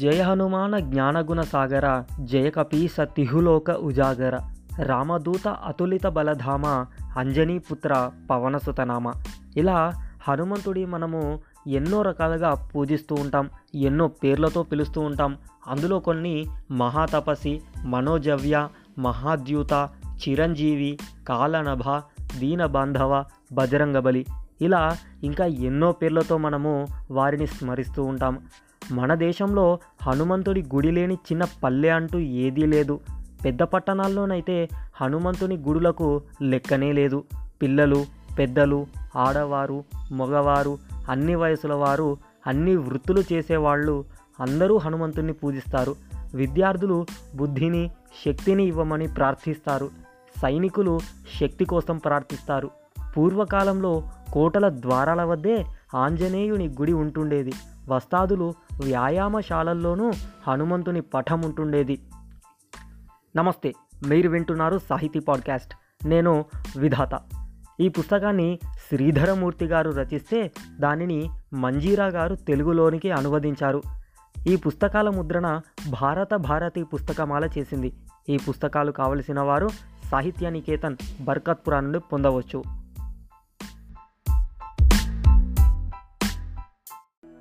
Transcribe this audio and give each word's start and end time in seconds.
జయ 0.00 0.22
హనుమాన 0.22 0.78
జ్ఞానగుణ 0.78 1.40
సాగర 1.40 2.04
జయ 2.24 2.50
కపీస 2.50 3.00
తిహులోక 3.00 3.70
ఉజాగర 3.70 4.38
రామదూత 4.82 5.48
అతులిత 5.48 6.06
బలధామ 6.06 6.66
అంజనీపుత్ర 7.16 8.10
పవనసుతనామ 8.30 9.12
ఇలా 9.56 9.92
హనుమంతుడి 10.28 10.86
మనము 10.86 11.40
ఎన్నో 11.66 12.02
రకాలుగా 12.02 12.54
పూజిస్తూ 12.54 13.14
ఉంటాం 13.14 13.50
ఎన్నో 13.74 14.08
పేర్లతో 14.08 14.62
పిలుస్తూ 14.62 15.00
ఉంటాం. 15.00 15.36
అందులో 15.68 15.98
కొన్ని 15.98 16.46
మహాతపసి 16.70 17.60
మనోజవ్య 17.84 18.68
మహాద్యూత 18.98 19.88
చిరంజీవి 20.22 20.98
కాలనభ 21.28 21.82
దీనబాంధవ 22.38 23.24
బజరంగబలి 23.52 24.26
ఇలా 24.60 24.96
ఇంకా 25.24 25.46
ఎన్నో 25.46 25.92
పేర్లతో 25.92 26.38
మనము 26.38 26.86
వారిని 27.10 27.46
స్మరిస్తూ 27.46 28.04
ఉంటాం. 28.04 28.38
మన 28.90 29.14
దేశంలో 29.14 29.78
హనుమంతుడి 30.02 30.62
గుడి 30.62 30.90
లేని 30.90 31.14
చిన్న 31.14 31.46
పల్లె 31.64 31.88
అంటూ 31.88 32.18
ఏదీ 32.18 32.66
లేదు. 32.66 33.00
పెద్ద 33.44 33.62
పట్టణాల్లోనైతే 33.62 34.68
హనుమంతుని 35.00 35.56
గుడులకు 35.56 36.22
లెక్కనే 36.42 36.92
లేదు. 36.92 37.24
పిల్లలు 37.62 38.04
పెద్దలు 38.38 38.86
ఆడవారు 39.16 39.84
మగవారు 40.12 40.78
అన్ని 41.08 41.34
వయసుల 41.34 41.72
వారు 41.72 42.16
అన్ని 42.46 42.76
వృత్తులు 42.76 43.22
చేసేవాళ్ళు 43.32 44.04
అందరూ 44.40 44.78
హనుమంతుణ్ణి 44.78 45.32
పూజిస్తారు. 45.32 45.94
విద్యార్థులు 46.34 47.06
బుద్ధిని 47.34 47.90
శక్తిని 48.26 48.64
ఇవ్వమని 48.64 49.08
ప్రార్థిస్తారు. 49.08 49.90
సైనికులు 50.42 50.98
శక్తి 51.40 51.64
కోసం 51.64 51.98
ప్రార్థిస్తారు. 51.98 52.70
పూర్వకాలంలో 53.16 54.10
కోటల 54.32 54.68
ద్వారాల 54.68 55.22
వద్దే 55.22 55.64
ఆంజనేయుని 55.94 56.68
గుడి 56.68 56.92
ఉంటుండేది. 56.92 57.52
వస్తాదులు 57.90 58.54
వ్యాయామశాలల్లోనూ 58.84 60.12
హనుమంతుని 60.46 61.00
పఠం 61.00 61.42
ఉంటుండేది 61.42 62.00
నమస్తే 63.36 63.72
మీరు 64.06 64.28
వింటున్నారు 64.28 64.78
సాహితీ 64.78 65.18
పాడ్కాస్ట్. 65.18 65.74
నేను 66.06 66.44
విధాత. 66.78 67.10
ఈ 67.80 67.88
పుస్తకాన్ని 67.88 68.58
శ్రీధరమూర్తి 68.88 69.64
గారు 69.64 69.90
రచిస్తే 69.90 70.52
దానిని 70.80 71.30
మంజీరా 71.52 72.06
గారు 72.06 72.34
తెలుగులోనికి 72.34 73.10
అనువదించారు. 73.10 73.82
ఈ 74.46 74.56
పుస్తకాల 74.56 75.08
ముద్రణ 75.08 75.60
భారత 75.90 76.34
భారతి 76.34 76.82
పుస్తకమాల 76.82 77.44
చేసింది. 77.58 77.92
ఈ 78.28 78.36
పుస్తకాలు 78.36 78.92
కావలసిన 78.92 79.40
వారు 79.40 79.68
సాహిత్య 80.10 80.50
నికేతన్ 80.50 80.96
బర్కత్పురా 81.20 81.80
నుండి 81.80 81.98
పొందవచ్చు. 81.98 82.62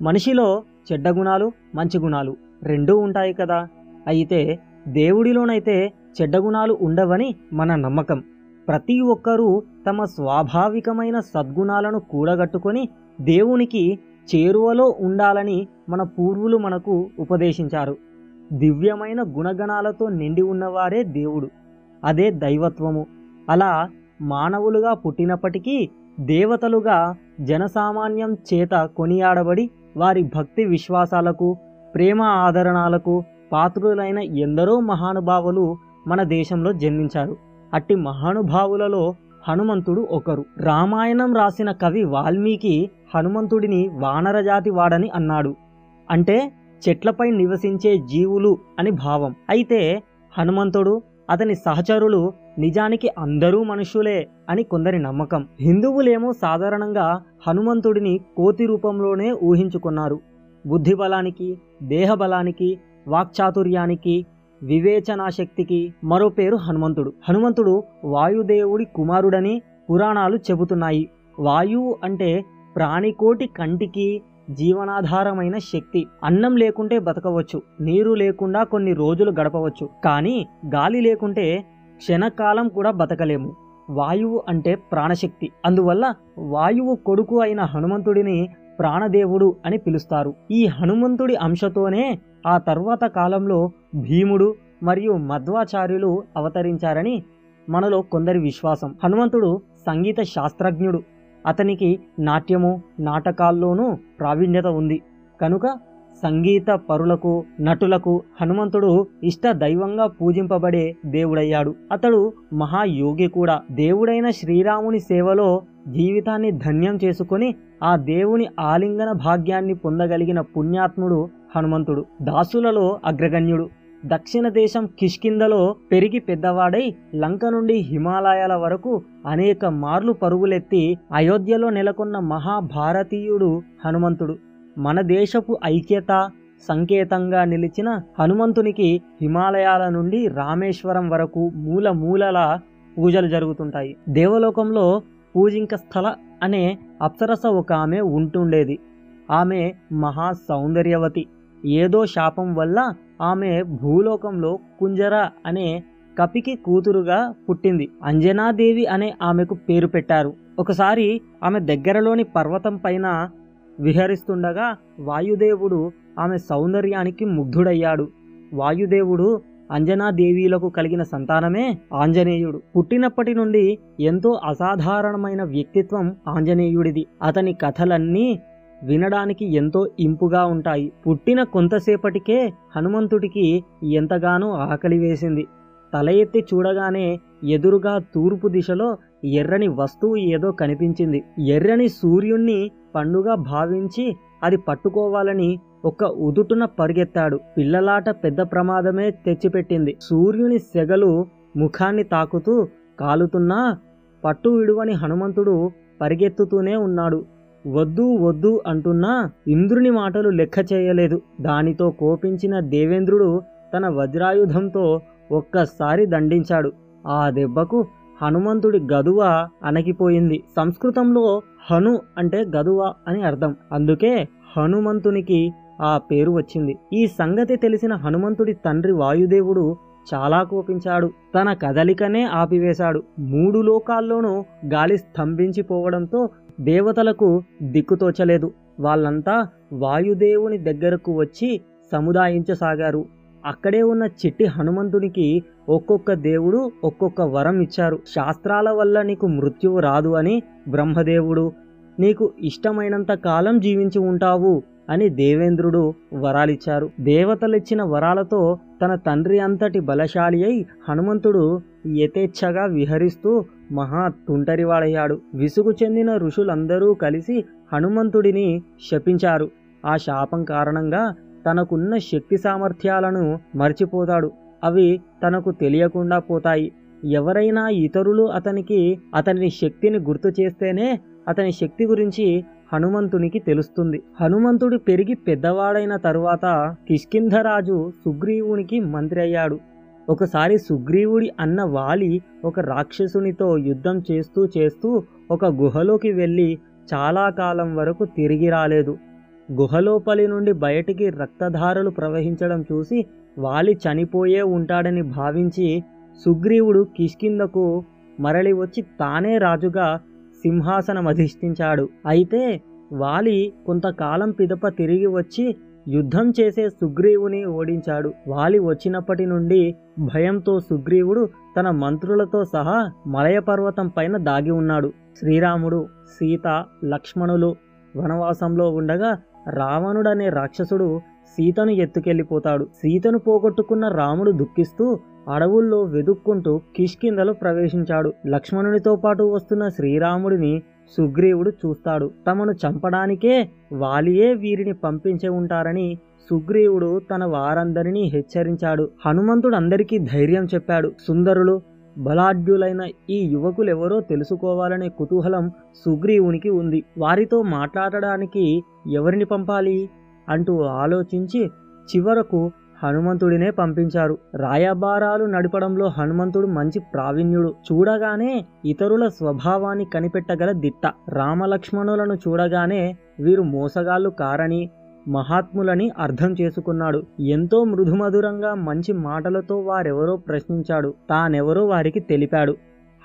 మనిషిలో 0.01 0.63
చెడ్డ 0.91 1.09
గుణాలు 1.09 1.51
మంచి 1.75 1.99
గుణాలు 1.99 2.37
రెండూ 2.63 2.97
ఉంటాయి 2.97 3.33
కదా. 3.33 3.67
అయితే 4.07 4.59
దేవుడిలోనైతే 4.87 5.93
చెడ్డ 6.21 6.37
గుణాలు 6.37 6.77
ఉండవని 6.81 7.35
మన 7.53 7.75
నమ్మకం. 7.75 8.23
ప్రతి 8.67 9.01
ఒక్కరూ 9.01 9.63
తమ 9.87 10.03
స్వాభావికమైన 10.03 11.19
సద్గుణాలను 11.19 11.99
కూడగట్టుకొని 11.99 12.89
దేవునికి 13.21 13.99
చేరువలో 14.35 14.95
ఉండాలని 14.99 15.67
మన 15.89 16.03
పూర్వులు 16.03 16.57
మనకు 16.57 17.09
ఉపదేశించారు. 17.19 17.97
దివ్యమైన 18.53 19.23
గుణగణాలతో 19.23 20.09
నిండి 20.09 20.41
ఉన్నవారే 20.41 21.03
దేవుడు. 21.03 21.49
అదే 22.03 22.31
దైవత్వము. 22.31 23.05
అలా 23.49 23.89
మానవులుగా 24.21 24.93
పుట్టినప్పటికీ 24.93 25.89
దేవతలుగా 26.19 27.15
జనసామాన్యం 27.39 28.37
చేత 28.53 28.89
కొనియాడబడి 28.97 29.69
వారి 29.99 30.23
భక్తి 30.35 30.65
విశ్వాసాలకు 30.65 31.57
ప్రేమ 31.95 32.21
ఆదరణాలకు 32.21 33.23
పాత్రులైన 33.51 34.19
ఎందరో 34.19 34.79
మహానుభావులు 34.79 35.77
మన 36.07 36.23
దేశంలో 36.23 36.73
జన్మించారు. 36.73 37.37
అట్టి 37.73 37.95
మహానుభావులలో 37.95 39.15
హనుమంతుడు 39.49 40.07
ఒకరు. 40.11 40.45
రామాయణం 40.59 41.35
రాసిన 41.35 41.71
కవి 41.71 42.03
వాల్మీకి 42.03 42.89
హనుమంతుడిని 43.15 43.89
వానరజాతి 43.93 44.69
వాడని 44.69 45.09
అన్నాడు. 45.09 45.55
అంటే 46.11 46.51
చెట్లపై 46.89 47.31
నివసించే 47.31 47.97
జీవులు 47.97 48.57
అని 48.79 48.91
భావం. 48.91 49.35
అయితే 49.49 50.03
హనుమంతుడు 50.37 51.01
అతని 51.29 51.55
సహచరులు 51.55 52.33
నిజానికి 52.57 53.09
అందరూ 53.19 53.63
మనుషులే 53.63 54.27
అని 54.49 54.63
కొందరి 54.63 54.99
నమ్మకం. 54.99 55.47
హిందువులేమో 55.61 56.33
సాధారణంగా 56.33 57.21
హనుమంతుడిని 57.47 58.19
కోతి 58.37 58.65
రూపంలోనే 58.65 59.31
ఊహించుకున్నారు. 59.31 60.19
బుద్ధి 60.65 60.93
బలానికి 60.93 62.79
వాక్చాతుర్యానికి 63.07 64.25
వివేచనాశక్తికి 64.63 65.93
మరో 66.03 66.29
పేరు 66.29 66.55
హనుమంతుడు. 66.55 67.13
హనుమంతుడు 67.29 67.83
వాయుదేవుడి 68.03 68.85
కుమారుడని 68.85 69.61
పురాణాలు 69.91 70.37
చెబుతున్నాయి. 70.37 71.09
వాయువు 71.39 71.97
అంటే 72.03 72.43
ప్రాణికోటి 72.75 73.47
కంటికి 73.57 74.21
జీవనాధారమైన 74.49 75.57
శక్తి. 75.57 76.07
అన్నం 76.23 76.55
లేకుంటే 76.55 76.99
బతకవచ్చు. 76.99 77.61
నీరు 77.81 78.13
లేకుండా 78.13 78.63
కొన్ని 78.63 78.93
రోజులు 78.93 79.31
గడపవచ్చు. 79.31 79.89
కానీ 80.05 80.47
గాలి 80.75 81.01
లేకుంటే 81.01 81.65
క్షణకాలం 81.97 82.67
కూడా 82.67 82.91
బతకలేము. 82.91 83.55
వాయువు 83.89 84.43
అంటే 84.49 84.75
ప్రాణశక్తి. 84.75 85.49
అందువల్ల 85.65 86.13
వాయువు 86.37 86.95
కొడుకు 86.95 87.41
అయిన 87.41 87.61
హనుమంతుడిని 87.61 88.49
ప్రాణదేవుడు 88.79 89.55
అని 89.65 89.77
పిలుస్తారు. 89.77 90.33
ఈ 90.51 90.65
హనుమంతుడి 90.65 91.35
అంశతోనే 91.35 92.19
ఆ 92.47 92.57
తర్వాత 92.57 93.03
కాలంలో 93.03 93.71
భీముడు 93.95 94.55
మరియు 94.83 95.11
మధ్వాచార్యులు 95.11 96.23
అవతరించారని 96.37 97.23
మనలో 97.69 98.01
కొందరి 98.01 98.39
విశ్వాసం. 98.39 98.95
హనుమంతుడు 99.03 99.61
సంగీత 99.85 100.21
శాస్త్రజ్ఞుడు. 100.21 101.03
అతనికి 101.45 101.99
నాట్యము 102.19 102.81
నాటకాల్లోనూ 102.99 103.97
ప్రావీణ్యత 104.19 104.67
ఉంది. 104.67 105.01
కనుక 105.41 105.67
సంగీత 106.23 106.79
పరులకు 106.89 107.43
నటులకు 107.61 108.21
హనుమంతుడు 108.41 109.07
ఇష్ట 109.23 109.47
దైవంగా 109.47 110.07
పూజింపబడే 110.07 110.95
దేవుడయ్యాడు. 111.05 111.75
అతడు 111.91 112.33
మహాయోగి 112.53 113.27
కూడా. 113.27 113.61
దేవుడైన 113.71 114.29
శ్రీరాముని 114.29 114.99
సేవలో 114.99 115.61
జీవితాన్ని 115.87 116.51
ధన్యం 116.51 116.99
చేసుకొని 117.03 117.55
ఆ 117.83 117.95
దేవుని 117.95 118.47
ఆలింగన 118.59 119.11
భాగ్యాన్ని 119.11 119.73
పొందగలిగిన 119.73 120.41
పుణ్యాత్ముడు 120.41 121.29
హనుమంతుడు. 121.55 122.05
దాసులలో 122.21 122.99
అగ్రగణ్యుడు. 123.05 123.69
దక్షిణ 124.05 124.49
దేశం 124.49 124.85
కిష్కిందలో 124.85 125.75
పెరిగి 125.91 126.19
పెద్దవాడై 126.19 126.95
లంక 127.15 127.45
నుండి 127.45 127.73
హిమాలయాల 127.73 128.53
వరకు 128.53 129.01
అనేక 129.25 129.65
మార్లు 129.65 130.13
పరుగులెత్తి 130.13 130.97
అయోధ్యలో 131.13 131.69
నెలకొన్న 131.69 132.19
మహాభారతీయుడు 132.19 133.61
హనుమంతుడు. 133.85 134.37
మన 134.77 135.01
దేశపు 135.01 135.57
ఐక్యత 135.65 136.31
సంకేతంగా 136.67 137.45
నిలిచిన 137.45 137.99
హనుమంతునికి 138.19 139.01
హిమాలయాల 139.21 139.89
నుండి 139.89 140.27
రామేశ్వరం 140.27 141.09
వరకు 141.09 141.49
మూల 141.55 141.91
మూలల 141.91 142.59
పూజలు 142.97 143.27
జరుగుతుంటాయి. 143.27 143.95
దేవలోకంలో 144.09 145.01
పూజింక 145.35 145.75
స్థల 145.75 146.15
అనే 146.43 146.77
అప్సరస 147.01 147.45
ఒక 147.47 147.73
ఆమె 147.73 147.99
ఉంటుండేది. 147.99 148.79
ఆమె 149.31 149.73
మహా 149.91 150.31
సౌందర్యవతి. 150.31 151.25
ఏదో 151.65 152.05
శాపం 152.05 152.55
వల్ల 152.55 152.93
ఆమె 153.21 153.63
భూలోకంలో 153.63 154.59
కుంజర 154.79 155.29
అనే 155.45 155.83
కపికి 156.19 156.55
కూతురుగా 156.55 157.33
పుట్టింది. 157.49 157.89
అంజనాదేవి 158.03 158.85
అనే 158.85 159.13
ఆమెకు 159.21 159.53
పేరు 159.53 159.87
పెట్టారు. 159.87 160.33
ఒకసారి 160.59 161.21
ఆమె 161.43 161.59
దగ్గరలోని 161.59 162.23
పర్వతం 162.23 162.77
పైన 162.77 163.29
విహరిస్తుండగా 163.79 164.77
వాయుదేవుడు 164.99 165.91
ఆమె 166.19 166.37
సౌందర్యానికి 166.37 167.25
ముగ్ధుడయ్యాడు. 167.25 168.07
వాయుదేవుడు 168.53 169.41
అంజనాదేవీలకు 169.71 170.69
కలిగిన 170.69 171.03
సంతానమే 171.03 171.77
ఆంజనేయుడు. 171.93 172.61
పుట్టినప్పటి 172.77 173.33
నుండి 173.33 173.77
ఎంతో 173.99 174.39
అసాధారణమైన 174.45 175.43
వ్యక్తిత్వం 175.43 176.15
ఆంజనేయుడిది. 176.27 177.05
అతని 177.23 177.53
కథలన్నీ 177.53 178.39
వినడానికి 178.83 179.45
ఎంతో 179.53 179.87
ఇంపుగా 179.99 180.45
ఉంటాయి. 180.45 180.91
పుట్టిన 181.07 181.43
కొంతసేపటికే 181.43 182.53
హనుమంతుడికి 182.75 183.63
ఎంతగానో 183.83 184.51
ఆకలి 184.51 184.99
వేసింది. 184.99 185.47
తల 185.93 186.09
ఎత్తి 186.09 186.45
చూడగానే 186.53 187.19
ఎదురుగా 187.43 187.97
తూర్పు 187.97 188.47
దిశలో 188.47 188.97
ఎర్రని 189.25 189.67
వస్తువు 189.67 190.15
ఏదో 190.15 190.51
కనిపించింది. 190.51 191.23
ఎర్రని 191.47 191.89
సూర్యుణ్ణి 191.89 192.71
పండుగ 192.95 193.35
భావించి 193.35 194.15
అది 194.43 194.57
పట్టుకోవాలని 194.57 195.59
ఒక 195.85 196.03
ఉదుటున 196.03 196.65
పరిగెత్తాడు. 196.65 197.39
పిల్లలాట 197.57 198.09
పెద్ద 198.09 198.41
ప్రమాదమే 198.41 199.11
తెచ్చిపెట్టింది. 199.11 199.97
సూర్యుని 200.01 200.59
సెగలు 200.59 201.25
ముఖాన్ని 201.57 202.03
తాకుతూ 202.03 202.67
కాలుతున్నా 202.99 203.77
పట్టు 204.25 204.49
విడువని 204.49 204.91
హనుమంతుడు 204.91 205.71
పరిగెత్తుతూనే 206.01 206.75
ఉన్నాడు. 206.75 207.25
వద్దు 207.67 208.17
వద్దు 208.17 208.61
అంటున్నా 208.67 209.31
ఇంద్రుని 209.47 209.89
మాటలు 209.89 210.29
లెక్క 210.29 210.73
చేయలేదు. 210.73 211.21
దానితో 211.41 211.91
కోపించిన 211.91 212.59
దేవేంద్రుడు 212.59 213.41
తన 213.77 213.87
వజ్రాయుధంతో 213.87 215.01
ఒక్కసారి 215.31 216.05
దండించాడు. 216.05 216.71
ఆ 217.07 217.29
దెబ్బకు 217.29 217.85
హనుమంతుడి 218.21 218.79
గదువ 218.93 219.47
అణగిపోయింది 219.63 220.43
సంస్కృతంలో 220.55 221.41
హను 221.71 221.99
అంటే 222.17 222.45
గదువ 222.57 222.93
అని 223.07 223.21
అర్థం. 223.21 223.55
అందుకే 223.71 224.27
హనుమంతునికి 224.57 225.51
ఆ 225.81 225.97
పేరు 225.97 226.31
వచ్చింది. 226.31 226.75
ఈ 226.93 227.07
సంగతి 227.07 227.55
తెలిసిన 227.55 227.93
హనుమంతుడి 227.93 228.53
తండ్రి 228.53 228.91
వాయుదేవుడు 228.91 229.75
చాలా 230.13 230.43
కోపించాడు. 230.43 231.11
తన 231.35 231.53
కదలికనే 231.53 232.23
ఆపివేశాడు. 232.23 233.03
మూడు 233.19 233.59
లోకాల్లోనూ 233.59 234.45
గాలి 234.73 234.97
స్తంభించిపోవడంతో 234.97 236.29
దేవతలకు 236.59 237.43
దిక్కుతోచలేదు 237.61 238.51
వాళ్ళంతా 238.79 239.47
వాయుదేవుని 239.73 240.57
దగ్గరకు 240.57 241.11
వచ్చి 241.19 241.61
సముదాయించసాగారు. 241.91 243.05
అక్కడే 243.45 243.81
ఉన్న 243.81 244.03
చిట్టి 244.03 244.45
హనుమంతునికి 244.45 245.43
ఒక్కొక్క 245.69 246.13
దేవుడు 246.13 246.71
ఒక్కొక్క 246.83 247.21
వరం 247.21 247.59
ఇచ్చారు. 247.61 247.99
శాస్త్రాల 248.15 248.69
వల్ల 248.69 249.01
నీకు 249.01 249.27
మృత్యువు 249.27 249.79
రాదు 249.79 250.09
అని 250.09 250.43
బ్రహ్మదేవుడు 250.67 251.51
నీకు 251.99 252.33
ఇష్టమైనంత 252.39 253.11
కాలం 253.11 253.59
జీవించి 253.59 253.99
ఉంటావు. 253.99 254.63
అని 254.89 255.09
దేవేంద్రుడు 255.09 255.93
వరాలిచ్చారు. 256.13 256.89
దేవతలిచ్చిన 256.99 257.83
వరాలతో 257.83 258.59
తన 258.81 258.95
తండ్రి 258.95 259.39
అంతటి 259.39 259.79
బలశాలి 259.79 260.43
అయి 260.45 260.65
హనుమంతుడు 260.89 261.61
యథేచ్ఛగా 261.87 262.65
విహరిస్తూ 262.65 263.45
మహా 263.71 264.11
తుంటరివాడయ్యాడు. 264.27 265.21
విసుగు 265.35 265.71
చెందిన 265.71 266.17
ఋషులందరూ 266.17 266.93
కలిసి 266.93 267.43
హనుమంతుడిని 267.73 268.61
శపించారు. 268.91 269.49
ఆ 269.85 269.97
శాపం 269.97 270.43
కారణంగా 270.43 271.15
తనకున్న 271.45 271.97
శక్తి 271.97 272.37
సామర్థ్యాలను 272.37 273.39
మర్చిపోతాడు. 273.55 274.31
అవి 274.63 275.01
తనకు 275.23 275.51
తెలియకుండా 275.51 276.19
పోతాయి. 276.19 276.71
ఎవరైనా 277.05 277.69
ఇతరులు 277.69 278.23
అతనికి 278.23 278.99
అతని 279.15 279.49
శక్తిని 279.49 279.99
గుర్తు 279.99 280.29
చేస్తేనే 280.41 280.99
అతని 281.27 281.51
శక్తి 281.51 281.85
గురించి 281.85 282.43
హనుమంతునికి 282.73 283.39
తెలుస్తుంది. 283.39 284.01
హనుమంతుడు 284.21 284.77
పెరిగి 284.77 285.13
పెద్దవాడైన 285.15 285.95
తరువాత 285.95 286.45
కిష్కింధరాజు 286.87 287.91
సుగ్రీవునికి 288.05 288.79
మంత్రి 288.79 289.21
అయ్యాడు. 289.21 289.59
ఒకసారి 290.09 290.57
సుగ్రీవుడి 290.57 291.31
అన్న 291.39 291.63
వాలి 291.63 292.21
ఒక 292.45 292.59
రాక్షసునితో 292.59 293.57
యుద్ధం 293.57 294.03
చేస్తూ 294.11 294.47
చేస్తూ 294.57 295.03
ఒక 295.31 295.45
గుహలోకి 295.45 296.11
వెళ్ళి 296.11 296.57
చాలా 296.93 297.29
కాలం 297.29 297.75
వరకు 297.75 298.05
తిరిగి 298.05 298.49
రాలేదు. 298.49 298.97
గుహలోపలి 299.51 300.27
నుండి 300.27 300.51
బయటికి 300.53 301.09
రక్తధారలు 301.09 301.89
ప్రవహించడం 301.89 302.65
చూసి 302.71 303.05
వాలి 303.37 303.77
చనిపోయే 303.83 304.41
ఉంటాడని 304.41 305.01
భావించి 305.01 305.83
సుగ్రీవుడు 306.25 306.87
కిష్కిందకు 306.97 307.83
మరలి 308.19 308.53
వచ్చి 308.53 308.81
తానే 308.99 309.37
రాజుగా 309.37 309.99
సింహాసనం 310.41 311.07
అధిష్ఠించాడు 311.07 311.89
అయితే 312.05 312.61
వాలి 312.93 313.53
కొంతకాలం 313.65 314.31
పిదప 314.31 314.67
తిరిగి 314.67 315.07
వచ్చి 315.07 315.55
యుద్ధం 315.87 316.33
చేసే 316.39 316.69
సుగ్రీవుని 316.69 317.45
ఓడించాడు. 317.45 318.13
వాలి 318.27 318.59
వచ్చినప్పటి 318.59 319.25
నుండి 319.25 319.75
భయంతో 319.99 320.59
సుగ్రీవుడు 320.59 321.29
తన 321.57 321.69
మంత్రులతో 321.69 322.45
సహా 322.45 322.91
మలయ 323.07 323.39
పర్వతం 323.39 323.87
పైన 323.87 324.17
దాగి 324.17 324.51
ఉన్నాడు. 324.51 324.93
శ్రీరాముడు 325.19 325.87
సీత 326.09 326.65
లక్ష్మణులు 326.85 327.55
వనవాసంలో 327.95 328.69
ఉండగా 328.69 329.17
రావణుడనే 329.49 330.29
రాక్షసుడు 330.29 331.01
సీతను 331.37 331.71
ఎత్తుకెళ్ళిపోతాడు. 331.71 332.65
సీతను 332.75 333.19
పోగొట్టుకున్న 333.19 333.87
రాముడు 333.87 334.31
దుఃఖిస్తూ 334.31 334.99
అడవుల్లో 335.29 335.83
వెదుక్కుంటూ 335.83 336.61
కిష్కిందలో 336.75 337.33
ప్రవేశించాడు. 337.33 338.13
లక్ష్మణునితో 338.27 338.95
పాటు 338.95 339.23
వస్తున్న 339.23 339.69
శ్రీరాముడిని 339.69 340.61
సుగ్రీవుడు 340.97 341.51
చూస్తాడు. 341.65 342.11
తమను 342.27 342.51
చంపడానికే 342.51 343.49
వాలియే 343.73 344.33
వీరిని 344.33 344.73
పంపించే 344.73 345.29
ఉంటారని 345.29 345.97
సుగ్రీవుడు 346.29 347.01
తన 347.11 347.25
వారందరినీ 347.25 348.03
హెచ్చరించాడు. 348.03 348.89
హనుమంతుడు 349.05 349.55
అందరికీ 349.55 349.97
ధైర్యం 349.97 350.45
చెప్పాడు. 350.45 350.91
సుందరులు 351.07 351.61
బలాఢ్యులైన 351.97 352.81
ఈ 353.09 353.29
యువకులెవరో 353.31 353.99
తెలుసుకోవాలనే 353.99 354.89
కుతూహలం 354.89 355.51
సుగ్రీవునికి 355.85 356.49
ఉంది. 356.49 356.83
వారితో 356.97 357.41
మాట్లాడడానికి 357.41 358.63
ఎవరిని 358.91 359.25
పంపాలి? 359.25 359.89
అంటూ 360.29 360.61
ఆలోచించి 360.61 361.45
చివరకు 361.95 362.51
హనుమంతుడినే 362.83 363.51
పంపించారు. 363.51 364.17
రాయబారాలు 364.35 365.25
నడపడంలో 365.25 365.87
హనుమంతుడు 365.87 366.47
మంచి 366.47 366.79
ప్రావీణ్యుడు. 366.79 367.55
చూడగానే 367.71 368.45
ఇతరుల 368.65 369.07
స్వభావాన్ని 369.07 369.85
కనిపెట్టగల 369.93 370.51
దిట్ట. 370.51 370.93
రామలక్ష్మణులను 371.09 372.13
చూడగానే 372.13 372.97
వీరు 373.19 373.41
మోసగాళ్ళు 373.41 374.09
కారని 374.09 374.69
మహాత్ములని 375.07 375.91
అర్థం 375.99 376.35
చేసుకున్నాడు. 376.41 377.03
ఎంతో 377.19 377.63
మృదుమధురంగా 377.63 378.53
మంచి 378.53 378.93
మాటలతో 378.93 379.59
వారెవరో 379.59 380.17
ప్రశ్నించాడు. 380.17 380.93
తానెవరో 381.09 381.65
వారికి 381.65 381.99
తెలిపాడు. 381.99 382.57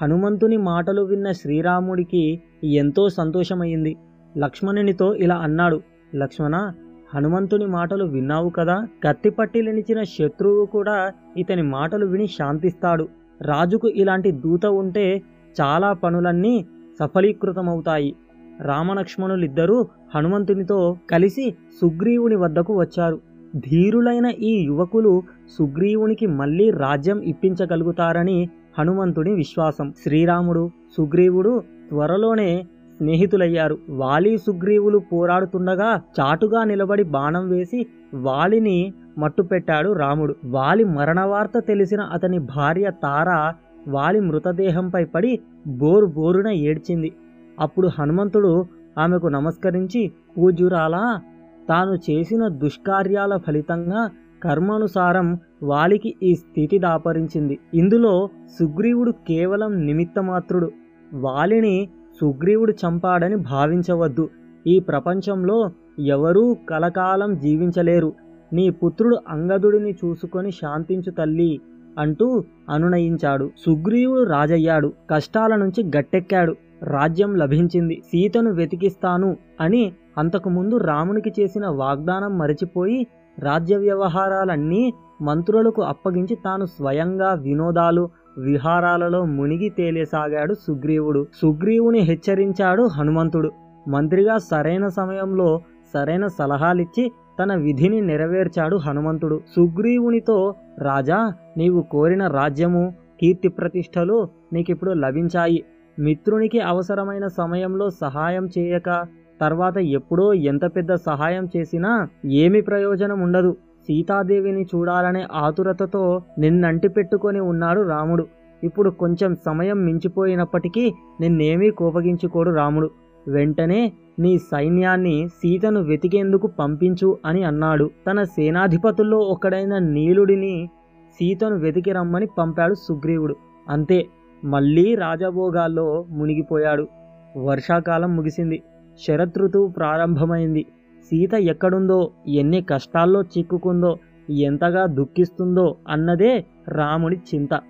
హనుమంతుని 0.02 0.56
మాటలు 0.56 1.02
విన్న 1.02 1.32
శ్రీరాముడికి 1.32 2.42
ఎంతో 2.64 3.08
సంతోషమైంది 3.08 3.96
లక్ష్మణునితో 4.38 5.14
ఇలా 5.14 5.34
అన్నాడు. 5.34 5.80
లక్ష్మణ 6.16 6.72
హనుమంతుని 7.14 7.66
మాటలు 7.66 8.04
విన్నావు 8.04 8.48
కదా? 8.48 8.86
కత్తిపట్టి 9.04 9.62
నిలిచిన 9.62 10.02
శత్రువు 10.02 10.66
కూడా 10.66 11.12
ఇతని 11.36 11.62
మాటలు 11.62 12.06
విని 12.06 12.26
శాంతిస్తాడు. 12.26 13.08
రాజుకు 13.42 13.88
ఇలాంటి 13.88 14.30
దూత 14.30 14.66
ఉంటే 14.66 15.22
చాలా 15.60 15.92
పనులన్నీ 15.92 16.66
సఫలీకృతమవుతాయి. 17.00 18.14
రామలక్ష్మణులిద్దరూ 18.60 19.86
హనుమంతునితో 20.14 20.96
కలిసి 21.10 21.54
సుగ్రీవుని 21.82 22.36
వద్దకు 22.36 22.80
వచ్చారు. 22.80 23.20
ధీరులైన 23.56 24.26
ఈ 24.26 24.64
యువకులు 24.64 25.22
సుగ్రీవునికి 25.58 26.26
మళ్ళీ 26.26 26.70
రాజ్యం 26.70 27.20
ఇప్పించగలుగుతారని 27.20 28.48
హనుమంతుని 28.78 29.34
విశ్వాసం. 29.34 29.92
శ్రీరాముడు 29.92 30.70
సుగ్రీవుడు 30.96 31.62
త్వరలోనే 31.88 32.66
స్నేహితులయ్యారు. 32.96 33.78
వాలి 33.90 34.38
సుగ్రీవులు 34.38 34.98
పోరాడుతుండగా 34.98 36.00
చాటుగా 36.20 36.64
నిలబడి 36.64 37.02
బాణం 37.02 37.48
వేసి 37.48 37.86
వాలిని 38.14 38.92
మట్టుపెట్టాడు 39.18 39.92
రాముడు. 39.92 40.34
వాలి 40.44 40.84
మరణవార్త 40.84 41.58
తెలిసిన 41.58 42.00
అతని 42.00 42.38
భార్య 42.38 42.90
తార 43.02 43.52
వాలి 43.88 44.20
మృతదేహంపై 44.20 45.04
పడి 45.04 45.40
బోరు 45.66 46.06
బోరున 46.06 46.48
ఏడ్చింది. 46.48 47.12
అప్పుడు 47.60 47.88
హనుమంతుడు 47.98 48.66
ఆమెకు 48.98 49.26
నమస్కరించి 49.26 50.12
పూజురాలా 50.38 51.20
తాను 51.68 51.94
చేసిన 52.10 52.48
దుష్కార్యాల 52.48 53.36
ఫలితంగా 53.36 54.10
కర్మానుసారం 54.42 55.38
వాలికి 55.62 56.14
ఈ 56.22 56.34
స్థితి 56.34 56.78
దాపరించింది. 56.78 57.58
ఇందులో 57.74 58.28
సుగ్రీవుడు 58.60 59.10
కేవలం 59.10 59.86
నిమిత్తమాత్రుడు. 59.86 60.70
వాలిని 61.14 61.88
సుగ్రీవుడు 62.20 62.72
చంపాడని 62.72 63.36
భావించవద్దు. 63.36 64.28
ఈ 64.66 64.80
ప్రపంచంలో 64.80 65.70
ఎవరూ 65.98 66.56
కలకాలం 66.68 67.38
జీవించలేరు. 67.38 68.12
నీ 68.52 68.70
పుత్రుడు 68.70 69.18
అంగదుడిని 69.28 69.90
చూసుకొని 69.90 70.50
శాంతించు 70.50 71.10
తల్లి 71.10 71.60
అంటూ 71.98 72.44
అనునయించాడు. 72.70 73.50
సుగ్రీవుడు 73.66 74.22
రాజయ్యాడు. 74.24 74.92
కష్టాల 75.10 75.54
నుంచి 75.54 75.90
గట్టెక్కాడు. 75.98 76.56
రాజ్యం 76.82 77.36
లభించింది. 77.36 78.02
సీతను 78.06 78.50
వెతికిస్తాను 78.50 79.36
అని 79.60 79.92
అంతకుముందు 80.18 80.76
రామునికి 80.76 81.32
చేసిన 81.40 81.66
వాగ్దానం 81.66 82.38
మరిచిపోయి 82.38 83.06
రాజ్య 83.38 83.76
వ్యవహారాలన్నీ 83.76 84.92
మంత్రులకు 85.22 85.82
అప్పగించి 85.82 86.36
తాను 86.44 86.64
స్వయంగా 86.64 87.32
వినోదాలు 87.32 88.08
విహారాలలో 88.38 89.24
మునిగి 89.24 89.68
తేలేసాగాడు 89.68 90.54
సుగ్రీవుడు. 90.54 91.26
సుగ్రీవుని 91.42 91.98
హెచ్చరించాడు 91.98 92.82
హనుమంతుడు. 92.82 93.50
మంత్రిగా 93.88 94.38
సరైన 94.38 94.88
సమయంలో 94.88 95.62
సరైన 95.94 96.26
సలహాలిచ్చి 96.26 97.12
తన 97.42 97.54
విధిని 97.54 98.00
నెరవేర్చాడు 98.00 98.76
హనుమంతుడు. 98.76 99.40
సుగ్రీవునితో 99.56 100.54
రాజా 100.78 101.32
నీవు 101.56 101.82
కోరిన 101.82 102.26
రాజ్యము 102.26 102.94
కీర్తి 103.20 103.48
ప్రతిష్టలు 103.48 104.28
నీకిప్పుడు 104.52 104.92
లభించాయి. 104.92 105.64
మిత్రునికి 105.98 106.60
అవసరమైన 106.60 107.26
సమయంలో 107.26 107.90
సహాయం 107.90 108.48
చేయక 108.58 109.06
తర్వాత 109.40 109.78
ఎప్పుడో 109.78 110.32
ఎంత 110.32 110.64
పెద్ద 110.76 110.94
సహాయం 110.94 111.48
చేసినా 111.56 112.08
ఏమి 112.26 112.60
ప్రయోజనం 112.60 113.20
ఉండదు 113.20 113.56
సీతాదేవిని 113.86 114.62
చూడాలనే 114.62 115.26
ఆతురతతో 115.32 116.22
నిన్నంటి 116.38 116.88
పెట్టుకొని 116.88 117.40
ఉన్నాడు 117.40 117.80
రాముడు. 117.80 118.26
ఇప్పుడు 118.64 118.90
కొంచెం 118.90 119.36
సమయం 119.46 119.84
మించిపోయినప్పటికీ 119.84 120.94
నిన్నేమీ 121.20 121.70
కోపగించుకోడు 121.70 122.50
రాముడు. 122.50 122.90
వెంటనే 123.28 123.92
నీ 124.18 124.38
సైన్యాన్ని 124.38 125.28
సీతను 125.28 125.80
వెతికేందుకు 125.80 126.46
పంపించు 126.46 127.18
అని 127.26 127.42
అన్నాడు. 127.44 127.90
తన 128.06 128.22
సేనాధిపతుల్లో 128.22 129.18
ఒకడైన 129.18 129.78
నీలుడిని 129.78 130.68
సీతను 131.12 131.56
వెతికి 131.56 131.92
రమ్మని 131.92 132.28
పంపాడు 132.38 132.74
సుగ్రీవుడు. 132.74 133.36
అంతే 133.68 134.06
మళ్ళీ 134.44 134.94
రాజభోగాల్లో 134.94 136.04
మునిగిపోయాడు. 136.10 136.88
వర్షాకాలం 137.36 138.16
ముగిసింది. 138.16 138.62
శరదృతువు 139.06 139.68
ప్రారంభమైంది. 139.68 140.66
సీత 141.04 141.34
ఎక్కడుందో 141.34 142.10
ఎన్ని 142.26 142.62
కష్టాల్లో 142.62 143.22
చిక్కుకుందో 143.22 143.98
ఎంతగా 144.30 144.86
దుఃఖిస్తుందో 144.86 145.76
అన్నదే 145.88 146.44
రాముడి 146.68 147.16
చింత. 147.16 147.60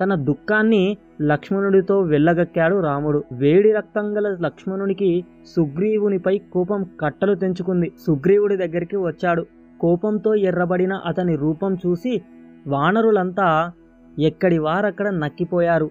తన 0.00 0.14
దుఃఖాన్ని 0.14 0.96
లక్ష్మణుడితో 1.22 2.00
వెళ్ళగక్కాడు 2.00 2.80
రాముడు. 2.80 3.24
వేడి 3.32 3.72
రక్తం 3.72 4.16
గల 4.16 4.36
లక్ష్మణునికి 4.40 5.24
సుగ్రీవునిపై 5.56 6.38
కోపం 6.38 6.86
కట్టలు 7.00 7.34
తెంచుకుంది. 7.34 7.92
సుగ్రీవుడి 8.06 8.56
దగ్గరికి 8.56 8.96
వచ్చాడు. 8.96 9.46
కోపంతో 9.80 10.34
ఎర్రబడిన 10.34 10.92
అతని 10.92 11.36
రూపం 11.36 11.74
చూసి 11.74 12.22
వానరులంతా 12.66 13.72
ఎక్కడి 14.18 14.58
వారక్కడ 14.58 15.08
నక్కిపోయారు. 15.08 15.90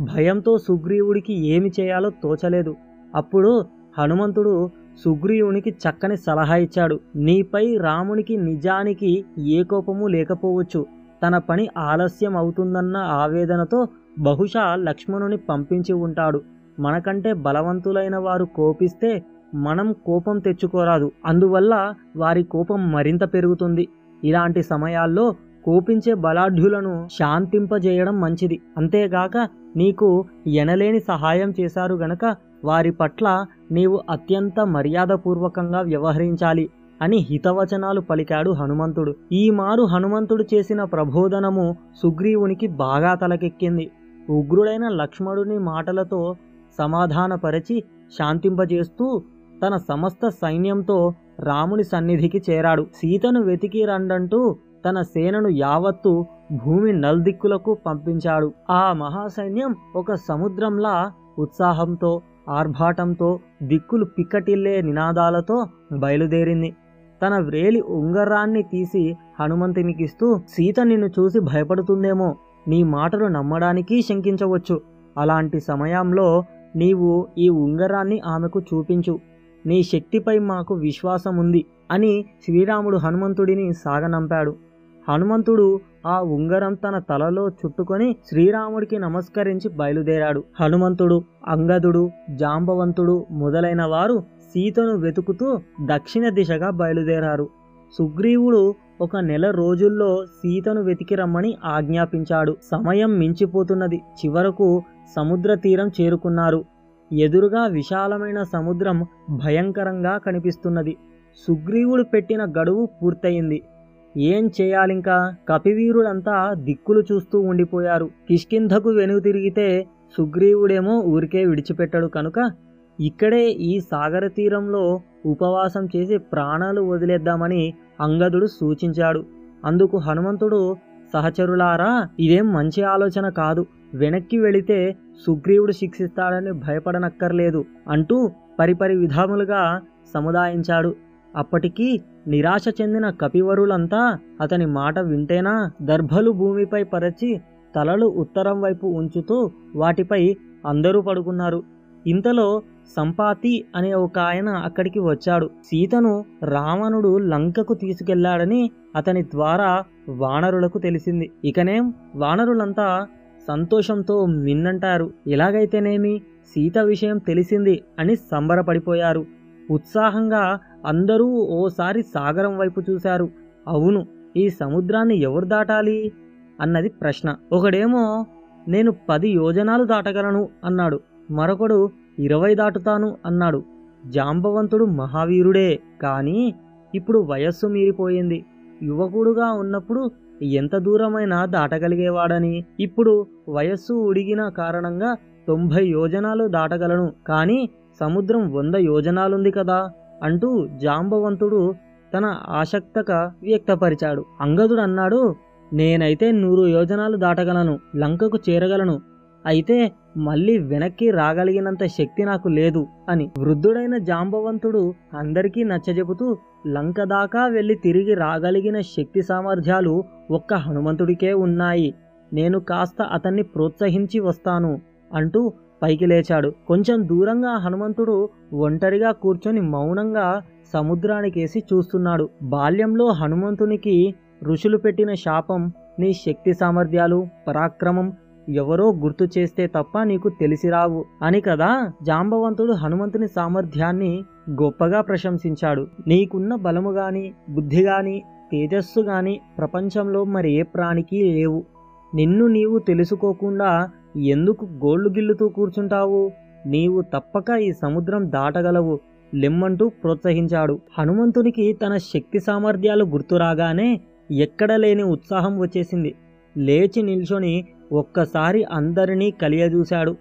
భయంతో 0.00 0.58
సుగ్రీవుడికి 0.58 1.46
ఏమి 1.46 1.70
చేయాలో 1.80 2.10
తోచలేదు. 2.10 2.76
అప్పుడు 3.14 3.64
హనుమంతుడు 3.98 4.70
సుగ్రీవునికి 5.04 5.70
చక్కని 5.70 6.16
సలహా 6.16 6.56
ఇచ్చాడు. 6.56 7.00
నీపై 7.16 7.76
రామునికి 7.76 8.36
నిజానికి 8.36 9.24
ఏ 9.38 9.62
కోపము 9.62 10.06
లేకపోవచ్చు. 10.06 10.86
తన 11.26 11.38
పని 11.38 11.68
ఆలస్యం 11.78 12.36
అవుతుందన్న 12.36 12.96
ఆవేదనతో 12.96 13.88
బహుశా 14.18 14.74
లక్ష్మణుని 14.74 15.36
పంపించి 15.36 15.92
ఉంటాడు. 15.92 16.42
మనకంటే 16.80 17.32
బలవంతులైన 17.32 18.16
వారు 18.16 18.44
కోపిస్తే 18.44 19.22
మనం 19.54 19.94
కోపం 20.06 20.38
తెచ్చుకోరాదు. 20.38 21.12
అందువల్ల 21.26 21.94
వారి 22.16 22.42
కోపం 22.42 22.92
మరింత 22.92 23.34
పెరుగుతుంది. 23.34 23.88
ఇలాంటి 24.24 24.62
సమయాల్లో 24.62 25.34
కోపించే 25.64 26.14
బలాఢ్యులను 26.14 27.08
శాంతింపజేయడం 27.18 28.20
మంచిది. 28.20 28.60
అంతేగాక 28.76 29.48
నీకు 29.76 30.24
ఎనలేని 30.46 31.00
సహాయం 31.00 31.54
చేశారు 31.60 31.94
గనక 31.94 32.49
వారి 32.64 32.90
పట్ల 32.90 33.46
నీవు 33.72 34.00
అత్యంత 34.10 34.60
మర్యాదపూర్వకంగా 34.60 35.80
వ్యవహరించాలి 35.80 36.70
అని 37.02 37.16
హితవచనాలు 37.30 38.00
పలికాడు 38.00 38.50
హనుమంతుడు. 38.50 39.14
ఈ 39.32 39.50
మారు 39.50 39.82
హనుమంతుడు 39.82 40.44
చేసిన 40.54 40.84
ప్రబోధనము 40.84 41.76
సుగ్రీవునికి 42.02 42.66
బాగా 42.66 43.14
తలకెక్కింది. 43.14 43.90
ఉగ్రుడైన 44.30 44.88
లక్ష్మణుని 44.88 45.58
మాటలతో 45.58 46.36
సమాధానపరచి 46.78 47.84
శాంతింపజేస్తూ 48.18 49.22
తన 49.62 49.76
సమస్త 49.76 50.28
సైన్యంతో 50.28 51.14
రాముని 51.40 51.84
సన్నిధికి 51.84 52.42
చేరాడు. 52.50 52.86
సీతను 52.94 53.42
వెతికి 53.42 53.84
రండంటూ 53.84 54.56
తన 54.84 55.02
సేనను 55.02 55.48
యావత్తు 55.48 56.26
భూమి 56.64 56.92
నల్దిక్కులకు 56.92 57.74
పంపించాడు. 57.86 58.52
ఆ 58.70 58.92
మహాసైన్యం 58.92 59.74
ఒక 59.96 60.14
సముద్రంలా 60.14 61.12
ఉత్సాహంతో 61.38 62.22
ఆర్భాటంతో 62.48 63.38
దిక్కులు 63.62 64.04
పిక్కటిల్లే 64.04 64.82
నినాదాలతో 64.82 65.66
బయలుదేరింది. 65.98 66.76
తన 67.22 67.38
వ్రేలి 67.38 67.80
ఉంగరాన్ని 67.80 68.62
తీసి 68.62 69.16
హనుమంతునికిస్తూ 69.40 70.40
సీత 70.48 70.80
నిన్ను 70.80 71.06
చూసి 71.06 71.40
భయపడుతుందేమో 71.40 72.36
నీ 72.68 72.82
మాటలు 72.82 73.24
నమ్మడానికి 73.24 74.02
శంకించవచ్చు. 74.02 74.80
అలాంటి 75.18 75.60
సమయంలో 75.60 76.44
నీవు 76.76 77.26
ఈ 77.38 77.48
ఉంగరాన్ని 77.48 78.20
ఆమెకు 78.20 78.60
చూపించు. 78.60 79.18
నీ 79.66 79.82
శక్తిపై 79.82 80.38
మాకు 80.38 80.74
విశ్వాసం 80.74 81.36
ఉంది 81.36 81.64
అని 81.90 82.24
శ్రీరాముడు 82.44 82.96
హనుమంతుడిని 82.96 83.72
సాగనంపాడు. 83.72 84.56
హనుమంతుడు 85.08 85.80
ఆ 86.06 86.20
ఉంగరం 86.20 86.74
తన 86.74 86.98
తలలో 86.98 87.48
చుట్టుకొని 87.48 88.16
శ్రీరాముడికి 88.28 88.98
నమస్కరించి 88.98 89.68
బయలుదేరాడు. 89.68 90.44
హనుమంతుడు 90.60 91.24
అంగదుడు 91.48 92.10
జాంబవంతుడు 92.34 93.26
మొదలైన 93.30 93.84
వారు 93.84 94.20
సీతను 94.20 94.96
వెతుకుతూ 94.96 95.58
దక్షిణ 95.84 96.28
దిశగా 96.28 96.70
బయలుదేరారు. 96.70 97.48
సుగ్రీవుడు 97.98 98.74
ఒక 99.00 99.16
నెల 99.16 99.50
రోజుల్లో 99.50 100.26
సీతను 100.26 100.82
వెతికి 100.82 101.14
రమ్మని 101.14 101.56
ఆజ్ఞాపించాడు. 101.64 102.56
సమయం 102.72 103.18
మించిపోతున్నది. 103.18 103.96
చివరకు 103.96 104.82
సముద్ర 105.16 105.54
తీరం 105.54 105.88
చేరుకున్నారు. 106.00 106.64
ఎదురుగా 107.12 107.66
విశాలమైన 107.66 108.42
సముద్రం 108.42 109.06
భయంకరంగా 109.30 110.18
కనిపిస్తున్నది. 110.18 110.96
సుగ్రీవుడు 111.48 112.02
పెట్టిన 112.02 112.44
గడువు 112.44 112.88
పూర్తయింది. 113.02 113.62
ఏం 114.16 114.50
చేయాలింకా? 114.60 115.34
కపివీరులంతా 115.48 116.54
దిక్కులు 116.54 117.02
చూస్తూ 117.12 117.40
ఉండిపోయారు. 117.40 118.10
కిష్కింధకు 118.28 118.88
వెనుగు 118.90 119.20
తిరిగితే 119.20 119.86
సుగ్రీవుడేమో 120.18 121.00
ఊరికే 121.00 121.44
విడిచిపెట్టడు 121.44 122.06
కనుక 122.06 122.52
ఇక్కడే 123.00 123.50
ఈ 123.50 123.80
సాగర 123.80 124.26
తీరంలో 124.26 125.00
ఉపవాసం 125.26 125.88
చేసి 125.96 126.18
ప్రాణాలు 126.18 126.80
వదిలేద్దామని 126.80 127.74
అంగదుడు 128.00 128.46
సూచించాడు. 128.46 129.24
అందుకు 129.64 129.96
హనుమంతుడు 129.96 130.76
సహచరులారా 131.12 132.08
ఇదేం 132.20 132.52
మంచి 132.52 132.82
ఆలోచన 132.82 133.28
కాదు. 133.28 133.66
వెనక్కి 133.94 134.38
వెళితే 134.38 134.96
సుగ్రీవుడు 135.26 135.72
శిక్షిస్తాడని 135.72 136.52
భయపడనక్కర్లేదు 136.52 137.64
అంటూ 137.88 138.30
పరిపరి 138.58 138.96
విధాములుగా 138.96 139.80
సముదాయించాడు. 140.14 140.94
అప్పటికీ 141.36 142.00
నిరాశ 142.26 142.64
చెందిన 142.82 143.10
కపివరులంతా 143.10 144.18
అతని 144.40 144.66
మాట 144.66 144.98
వింటేనా 144.98 145.70
దర్భలు 145.82 146.30
భూమిపై 146.30 146.82
పరచి 146.82 147.40
తలలు 147.76 148.06
ఉత్తరం 148.06 148.60
వైపు 148.60 148.86
ఉంచుతూ 148.86 149.50
వాటిపై 149.76 150.36
అందరూ 150.66 151.00
పడుకున్నారు. 151.00 151.62
ఇంతలో 152.06 152.62
సంపాతి 152.96 153.64
అనే 153.76 153.94
ఒక 153.94 154.18
ఆయన 154.18 154.48
అక్కడికి 154.48 155.00
వచ్చాడు. 155.00 155.46
సీతను 155.46 156.24
రావణుడు 156.42 157.18
లంకకు 157.18 157.74
తీసుకెళ్ళాడని 157.74 158.70
అతని 158.96 159.22
ద్వారా 159.22 159.84
వానరులకు 160.08 160.78
తెలిసింది. 160.78 161.30
ఇకనేం 161.44 161.94
వానరులంతా 162.14 163.06
సంతోషంతో 163.48 164.26
మిన్నంటారు. 164.26 165.10
ఎలాగైతేనేమి? 165.26 166.22
సీత 166.46 166.78
విషయం 166.78 167.18
తెలిసింది 167.18 167.82
అని 167.98 168.16
సంబరపడిపోయారు. 168.16 169.26
ఉత్సాహంగా 169.70 170.58
అందరూ 170.86 171.26
ఓసారి 171.40 172.02
సాగరం 172.02 172.58
వైపు 172.58 172.82
చూశారు. 172.90 173.28
అవును 173.68 174.06
ఈ 174.36 174.48
సముద్రాన్ని 174.48 175.20
ఎవరు 175.20 175.44
దాటాలి? 175.44 176.12
అన్నది 176.60 176.88
ప్రశ్న. 176.88 177.36
ఒకడేమో 177.52 178.26
నేను 178.68 178.96
పది 179.08 179.30
యోజనాలు 179.30 179.84
దాటగలను 179.84 180.48
అన్నాడు. 180.64 181.00
మరొకడు 181.30 181.90
ఇరవై 182.18 182.54
దాటుతాను 182.54 183.16
అన్నాడు. 183.26 183.62
జాంబవంతుడు 184.06 184.84
మహావీరుడే 184.84 185.80
కానీ 186.02 186.54
ఇప్పుడు 186.94 187.18
వయస్సు 187.18 187.66
మీరిపోయింది. 187.66 188.44
యువకుడుగా 188.82 189.52
ఉన్నప్పుడు 189.52 190.10
ఎంత 190.42 190.76
దూరమైనా 190.76 191.44
దాటగలిగేవాడని. 191.44 192.64
ఇప్పుడు 192.80 193.26
వయస్సు 193.48 193.92
ఉడిగిన 193.92 194.48
కారణంగా 194.48 195.16
తొంభై 195.48 195.86
యోజనాలు 195.86 196.48
దాటగలను. 196.48 197.12
కానీ 197.26 197.70
సముద్రం 198.00 198.52
వంద 198.52 198.74
యోజనాలుంది 198.74 199.50
కదా. 199.50 199.90
అంటూ 200.22 200.66
జాంబవంతుడు 200.82 201.74
తన 202.14 202.26
ఆసక్తక 202.48 203.10
వ్యక్తపరిచాడు. 203.42 204.24
అంగదుడు 204.40 204.80
అన్నాడు 204.80 205.34
నేనైతే 205.72 206.32
నూరు 206.32 206.66
యోజనాలు 206.66 207.16
దాటగలను 207.16 207.78
లంకకు 207.96 208.38
చేరగలను 208.50 209.00
అయితే 209.46 209.76
మళ్ళీ 210.16 210.58
వెనక్కి 210.58 211.10
రాగలిగినంత 211.10 211.84
శక్తి 211.84 212.24
నాకు 212.24 212.48
లేదు 212.48 212.86
అని. 213.08 213.30
వృద్ధుడైన 213.38 213.98
జాంబవంతుడు 213.98 214.94
అందరికీ 215.14 215.64
నచ్చజెబుతూ 215.64 216.36
లంక 216.66 217.02
దాకా 217.04 217.46
వెళ్ళి 217.46 217.74
తిరిగి 217.74 218.14
రాగలిగిన 218.14 218.80
శక్తి 218.80 219.22
సామర్థ్యాలు 219.22 220.04
ఒక్క 220.30 220.54
హనుమంతుడికే 220.54 221.32
ఉన్నాయి. 221.32 221.94
నేను 222.32 222.58
కాస్త 222.60 223.02
అతన్ని 223.02 223.42
ప్రోత్సహించి 223.42 224.20
వస్తాను 224.20 224.80
అంటూ 225.14 225.52
పైకి 225.82 226.06
లేచాడు. 226.06 226.52
కొంచెం 226.68 227.08
దూరంగా 227.08 227.56
హనుమంతుడు 227.56 228.28
ఒంటరిగా 228.52 229.12
కూర్చొని 229.12 229.60
మౌనంగా 229.60 230.42
సముద్రానికేసి 230.72 231.64
చూస్తున్నాడు. 231.74 232.28
బాల్యంలో 232.42 233.06
హనుమంతునికి 233.06 234.14
ఋషులు 234.44 234.76
పెట్టిన 234.76 235.14
శాపం 235.14 235.72
నీ 235.98 236.12
శక్తి 236.12 236.54
సామర్థ్యాలు 236.54 237.26
పరాక్రమం 237.48 238.12
ఎవరో 238.48 238.92
గుర్తు 238.92 239.28
చేస్తే 239.38 239.66
తప్ప 239.66 240.02
నీకు 240.02 240.28
తెలిసిరావు 240.28 241.04
అని 241.22 241.40
కదా? 241.40 241.92
జాంబవంతుడు 242.02 242.72
హనుమంతుని 242.72 243.28
సామర్థ్యాన్ని 243.28 244.24
గొప్పగా 244.50 245.00
ప్రశంసించాడు. 245.00 245.86
నీకున్న 246.06 246.54
బలము 246.54 246.90
గాని 246.90 247.32
బుద్ధి 247.50 247.82
గాని 247.82 248.22
తేజస్సు 248.52 249.00
గాని 249.00 249.40
ప్రపంచంలో 249.58 250.24
మరి 250.24 250.52
ఏ 250.52 250.62
ప్రాణికి 250.62 251.32
లేవు. 251.32 251.64
నిన్ను 252.14 252.46
నీవు 252.46 252.78
తెలుసుకోకుండా 252.78 253.90
ఎందుకు 254.16 254.64
గోళ్ళు 254.64 255.08
గిల్లుతూ 255.08 255.48
కూర్చుంటావు? 255.48 256.32
నీవు 256.66 257.00
తప్పక 257.00 257.50
ఈ 257.50 257.72
సముద్రం 257.72 258.32
దాటగలవు 258.32 259.00
లెమ్మంటూ 259.34 259.88
ప్రోత్సహించాడు. 259.88 260.80
హనుమంతునికి 260.98 261.72
తన 261.72 261.96
శక్తి 261.96 262.40
సామర్థ్యాలు 262.40 263.04
గుర్తురాగానే 263.04 264.00
ఎక్కడ 264.30 264.72
లేని 264.72 265.02
ఉత్సాహం 265.02 265.58
వచ్చేసింది. 265.58 266.14
లేచి 266.56 267.02
నిల్చొని 267.02 267.64
ఒక్కసారి 267.92 268.64
అందరినీ 268.64 269.30
కలియజూశాడు. 269.30 270.16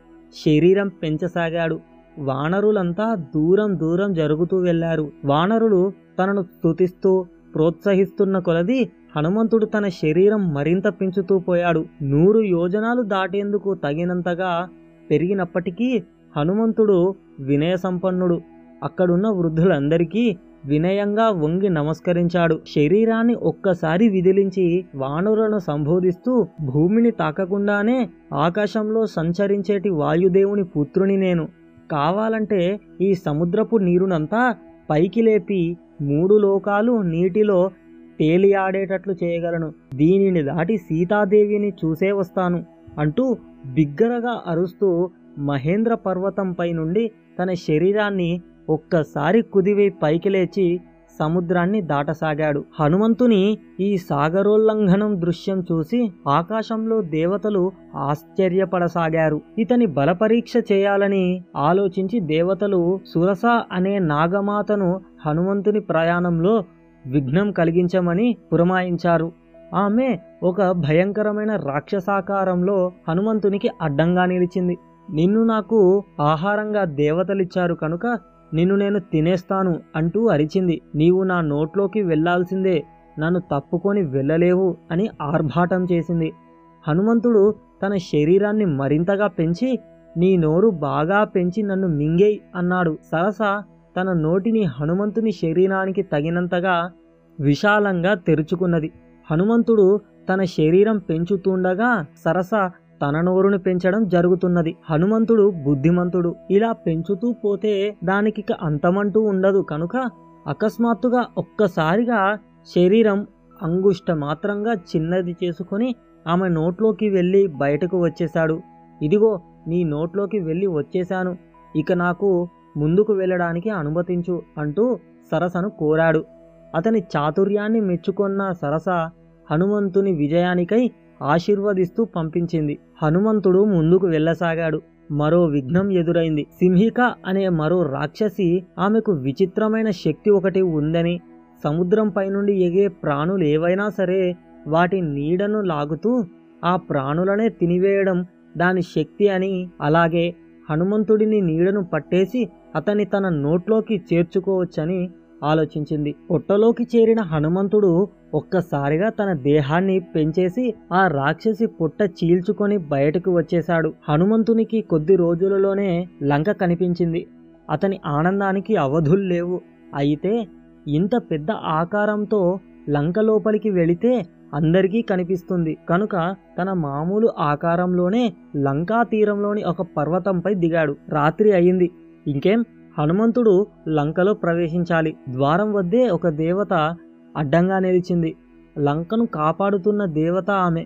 శరీరం 0.45 0.87
పెంచసాగాడు. 0.87 1.79
వానరులంతా 2.19 3.15
దూరం 3.15 3.79
దూరం 3.79 4.13
జరుగుతూ 4.13 4.57
వెళ్ళారు. 4.57 5.11
వానరులు 5.25 5.93
తనను 6.19 6.41
స్తుతిస్తూ 6.41 7.25
ప్రోత్సహిస్తున్న 7.55 8.39
కొలది 8.39 8.89
హనుమంతుడు 9.15 9.65
తన 9.65 9.87
శరీరం 9.87 10.53
మరింత 10.53 10.87
పెంచుతూ 10.87 11.39
పోయాడు. 11.39 11.85
నూరు 12.01 12.39
యోజనాలు 12.39 13.01
దాటేందుకు 13.01 13.73
తగినంతగా 13.73 14.69
పెరిగినప్పటికీ 15.11 16.03
హనుమంతుడు 16.37 17.15
వినయ 17.39 17.77
సంపన్నుడు. 17.77 18.41
అక్కడున్న 18.83 19.27
వృద్ధులందరికీ 19.27 20.37
వినయంగా 20.65 21.29
వంగి 21.29 21.69
నమస్కరించాడు. 21.69 22.59
శరీరాన్ని 22.75 23.35
ఒక్కసారి 23.35 24.09
విదిలించి 24.09 24.85
వానరులను 24.95 25.57
సంబోధిస్తూ 25.57 26.47
భూమిని 26.61 27.11
తాకకుండానే 27.11 28.09
ఆకాశంలో 28.33 29.05
సంచరించేటి 29.05 29.89
వాయుదేవుని 29.89 30.63
పుత్రుని 30.63 31.17
నేను. 31.17 31.47
కావాలంటే 31.91 32.79
ఈ 33.01 33.13
సముద్రపు 33.13 33.77
నీరునంతా 33.77 34.55
పైకి 34.89 35.21
లేపి 35.21 35.77
మూడు 36.01 36.35
లోకాలు 36.35 37.01
నీటిలో 37.01 37.71
తేలియాడేటట్లు 38.19 39.15
చేయగలను. 39.23 39.73
దీనిని 39.95 40.43
దాటి 40.43 40.77
సీతాదేవిని 40.77 41.73
చూసే 41.85 42.11
వస్తాను 42.11 42.65
అంటూ 42.99 43.37
బిగ్గరగా 43.65 44.41
అరుస్తూ 44.47 45.09
మహేంద్ర 45.37 45.93
పర్వతంపై 45.93 46.71
నుండి 46.71 47.11
తన 47.39 47.53
శరీరాన్ని 47.53 48.41
ఒక్కసారి 48.69 49.41
కుదివై 49.41 49.89
పైకి 49.89 50.29
లేచి 50.29 50.79
సముద్రాన్ని 51.19 51.81
దాటసాగాడు. 51.81 52.63
హనుమంతుని 52.79 53.57
ఈ 53.79 53.97
సాగరోల్లంఘనం 53.97 55.21
దృశ్యం 55.21 55.65
చూసి 55.71 56.11
ఆకాశంలో 56.27 57.01
దేవతలు 57.01 57.71
ఆశ్చర్యపడసాగారు. 57.95 59.41
ఇతని 59.59 59.85
బలపరీక్ష 59.85 60.53
చేయాలని 60.71 61.43
ఆలోచించి 61.55 62.19
దేవతలు 62.19 62.99
సురస 63.13 63.45
అనే 63.71 63.99
నాగమాతను 63.99 65.01
హనుమంతుని 65.25 65.79
ప్రయాణంలో 65.79 66.63
విఘ్నం 67.07 67.51
కలిగించమని 67.51 68.37
పురమాయించారు. 68.53 69.31
ఆమె 69.73 70.19
ఒక 70.43 70.71
భయంకరమైన 70.71 71.55
రాక్షసాకారంలో 71.55 72.91
హనుమంతునికి 73.09 73.69
అడ్డంగా 73.81 74.25
నిలిచింది. 74.25 74.77
నిన్ను 75.11 75.43
నాకు 75.43 76.03
ఆహారంగా 76.19 76.83
దేవతలిచ్చారు 76.83 77.73
కనుక 77.73 78.19
నిన్ను 78.53 78.75
నేను 78.75 78.99
తినేస్తాను 78.99 79.79
అంటూ 79.95 80.27
అరిచింది. 80.27 80.81
నీవు 80.95 81.23
నా 81.23 81.41
నోట్లోకి 81.41 82.01
వెళ్ళాల్సిందే. 82.01 82.83
నన్ను 83.19 83.39
తప్పుకొని 83.39 84.05
వెళ్ళలేవు 84.05 84.77
అని 84.91 85.09
ఆర్భాటం 85.21 85.87
చేసింది. 85.91 86.33
హనుమంతుడు 86.87 87.55
తన 87.83 87.95
శరీరాన్ని 87.95 88.65
మరింతగా 88.65 89.27
పెంచి 89.27 89.79
నీ 90.17 90.37
నోరు 90.37 90.69
బాగా 90.69 91.23
పెంచి 91.23 91.63
నన్ను 91.63 91.87
మింగేయ్ 91.87 92.39
అన్నాడు. 92.55 92.97
సరస 93.11 93.63
తన 93.97 94.13
నోటిని 94.13 94.63
హనుమంతుని 94.63 95.31
శరీరానికి 95.31 96.01
తగినంతగా 96.01 96.91
విశాలంగా 97.39 98.13
తెరుచుకున్నది. 98.13 98.91
హనుమంతుడు 99.31 99.99
తన 100.29 100.43
శరీరం 100.43 100.97
పెంచుతుండగా 100.97 102.05
సరస 102.25 102.49
తన 103.01 103.21
నోరుని 103.21 103.57
పెంచడం 103.57 104.07
జరుగుతున్నది. 104.07 104.75
హనుమంతుడు 104.89 105.53
బుద్ధిమంతుడు. 105.65 106.35
ఇలా 106.51 106.71
పెంచుతూ 106.71 107.33
పోతే 107.33 107.95
దానికి 108.03 108.45
అంతమంటూ 108.61 109.21
ఉండదు. 109.21 109.65
కనుక 109.69 109.97
అకస్మాత్తుగా 110.47 111.25
ఒక్కసారిగా 111.37 112.37
శరీరం 112.75 113.27
అంగుష్ట 113.61 114.11
మాత్రంగా 114.11 114.73
చిన్నది 114.73 115.35
చేసుకొని 115.43 115.95
ఆమె 116.27 116.49
నోట్లోకి 116.49 117.09
వెళ్ళి 117.09 117.47
బయటకు 117.47 118.03
వచ్చేశాడు. 118.03 118.61
ఇదిగో 119.01 119.41
నీ 119.67 119.83
నోట్లోకి 119.83 120.39
వెళ్ళి 120.39 120.67
వచ్చేశాను. 120.67 121.37
ఇక 121.75 121.91
నాకు 121.93 122.49
ముందుకు 122.77 123.13
వెళ్ళడానికి 123.13 123.69
అనుమతించు 123.69 124.41
అంటూ 124.57 124.99
సరసను 125.31 125.69
కోరాడు. 125.69 126.25
అతని 126.75 127.03
చాతుర్యాన్ని 127.17 127.81
మెచ్చుకున్న 127.81 128.51
సరస 128.51 128.89
హనుమంతుని 129.51 130.11
విజయానికై 130.11 130.91
ఆశీర్వదిస్తూ 131.21 132.05
పంపించింది. 132.05 132.79
హనుమంతుడు 133.03 133.65
ముందుకు 133.65 134.07
వెళ్ళసాగాడు. 134.07 134.81
మరో 135.11 135.45
విఘ్నం 135.45 135.91
ఎదురైంది. 135.91 136.47
సింహిక 136.59 137.15
అనే 137.25 137.49
మరో 137.49 137.83
రాక్షసి 137.83 138.63
ఆమెకు 138.79 139.11
విచిత్రమైన 139.11 139.89
శక్తి 139.89 140.29
ఒకటి 140.29 140.61
ఉందని 140.61 141.21
సముద్రంపై 141.63 142.29
నుండి 142.29 142.53
ఎగే 142.53 142.87
ప్రాణులు 142.87 143.43
ఏవైనా 143.43 143.89
సరే 143.89 144.35
వాటి 144.67 145.01
నీడను 145.01 145.61
లాగుతూ 145.61 146.23
ఆ 146.65 146.75
ప్రాణులనే 146.75 147.49
తినివేయడం 147.49 148.25
దాని 148.57 148.81
శక్తి 148.81 149.29
అని 149.29 149.69
అలాగే 149.81 150.35
హనుమంతుడిని 150.69 151.41
నీడను 151.41 151.83
పట్టేసి 151.83 152.49
అతన్ని 152.75 153.05
తన 153.05 153.29
నోట్లోకి 153.29 154.01
చేర్చుకోవచ్చని 154.13 155.09
ఆలోచించింది. 155.43 156.15
పొట్టలోకి 156.31 156.83
చేరిన 156.83 157.21
హనుమంతుడు 157.21 158.07
ఒక్కసారిగా 158.33 159.09
తన 159.09 159.33
దేహాన్ని 159.33 159.99
పెంచేసి 159.99 160.73
ఆ 160.93 161.07
రాక్షసి 161.07 161.65
పొట్ట 161.65 162.01
చీల్చుకొని 162.03 162.77
బయటకు 162.77 163.37
వచ్చేశాడు. 163.37 163.93
హనుమంతునికి 164.09 164.81
కొద్ది 164.81 165.15
రోజులలోనే 165.15 166.07
లంక 166.23 166.51
కనిపించింది. 166.51 167.27
అతని 167.69 167.99
ఆనందానికి 168.05 168.75
అవధులు 168.75 169.21
లేవు. 169.21 169.61
అయితే 169.95 170.47
ఇంత 170.87 171.15
పెద్ద 171.31 171.51
ఆకారంతో 171.51 172.59
లంక 172.89 173.19
లోపలికి 173.19 173.69
వెళితే 173.69 174.25
అందరికీ 174.53 175.01
కనిపిస్తుంది. 175.01 175.77
కనుక 175.89 176.35
తన 176.61 176.73
మామూలు 176.73 177.29
ఆకారంలోనే 177.39 178.33
లంకా 178.57 179.03
తీరంలోని 179.03 179.63
ఒక 179.63 179.81
పర్వతంపై 179.97 180.53
దిగాడు. 180.53 180.95
రాత్రి 181.09 181.51
అయింది. 181.51 181.89
ఇంకేం? 182.29 182.65
హనుమంతుడు 182.99 183.67
లంకలో 183.89 184.33
ప్రవేశించాలి. 184.33 185.15
ద్వారం 185.29 185.73
వద్దే 185.73 186.09
ఒక 186.09 186.27
దేవత 186.27 186.73
అడ్డంగా 187.37 187.79
నిలిచింది. 187.79 188.35
లంకను 188.79 189.25
కాపాడుతున్న 189.25 190.05
దేవత 190.05 190.51
ఆమె. 190.51 190.85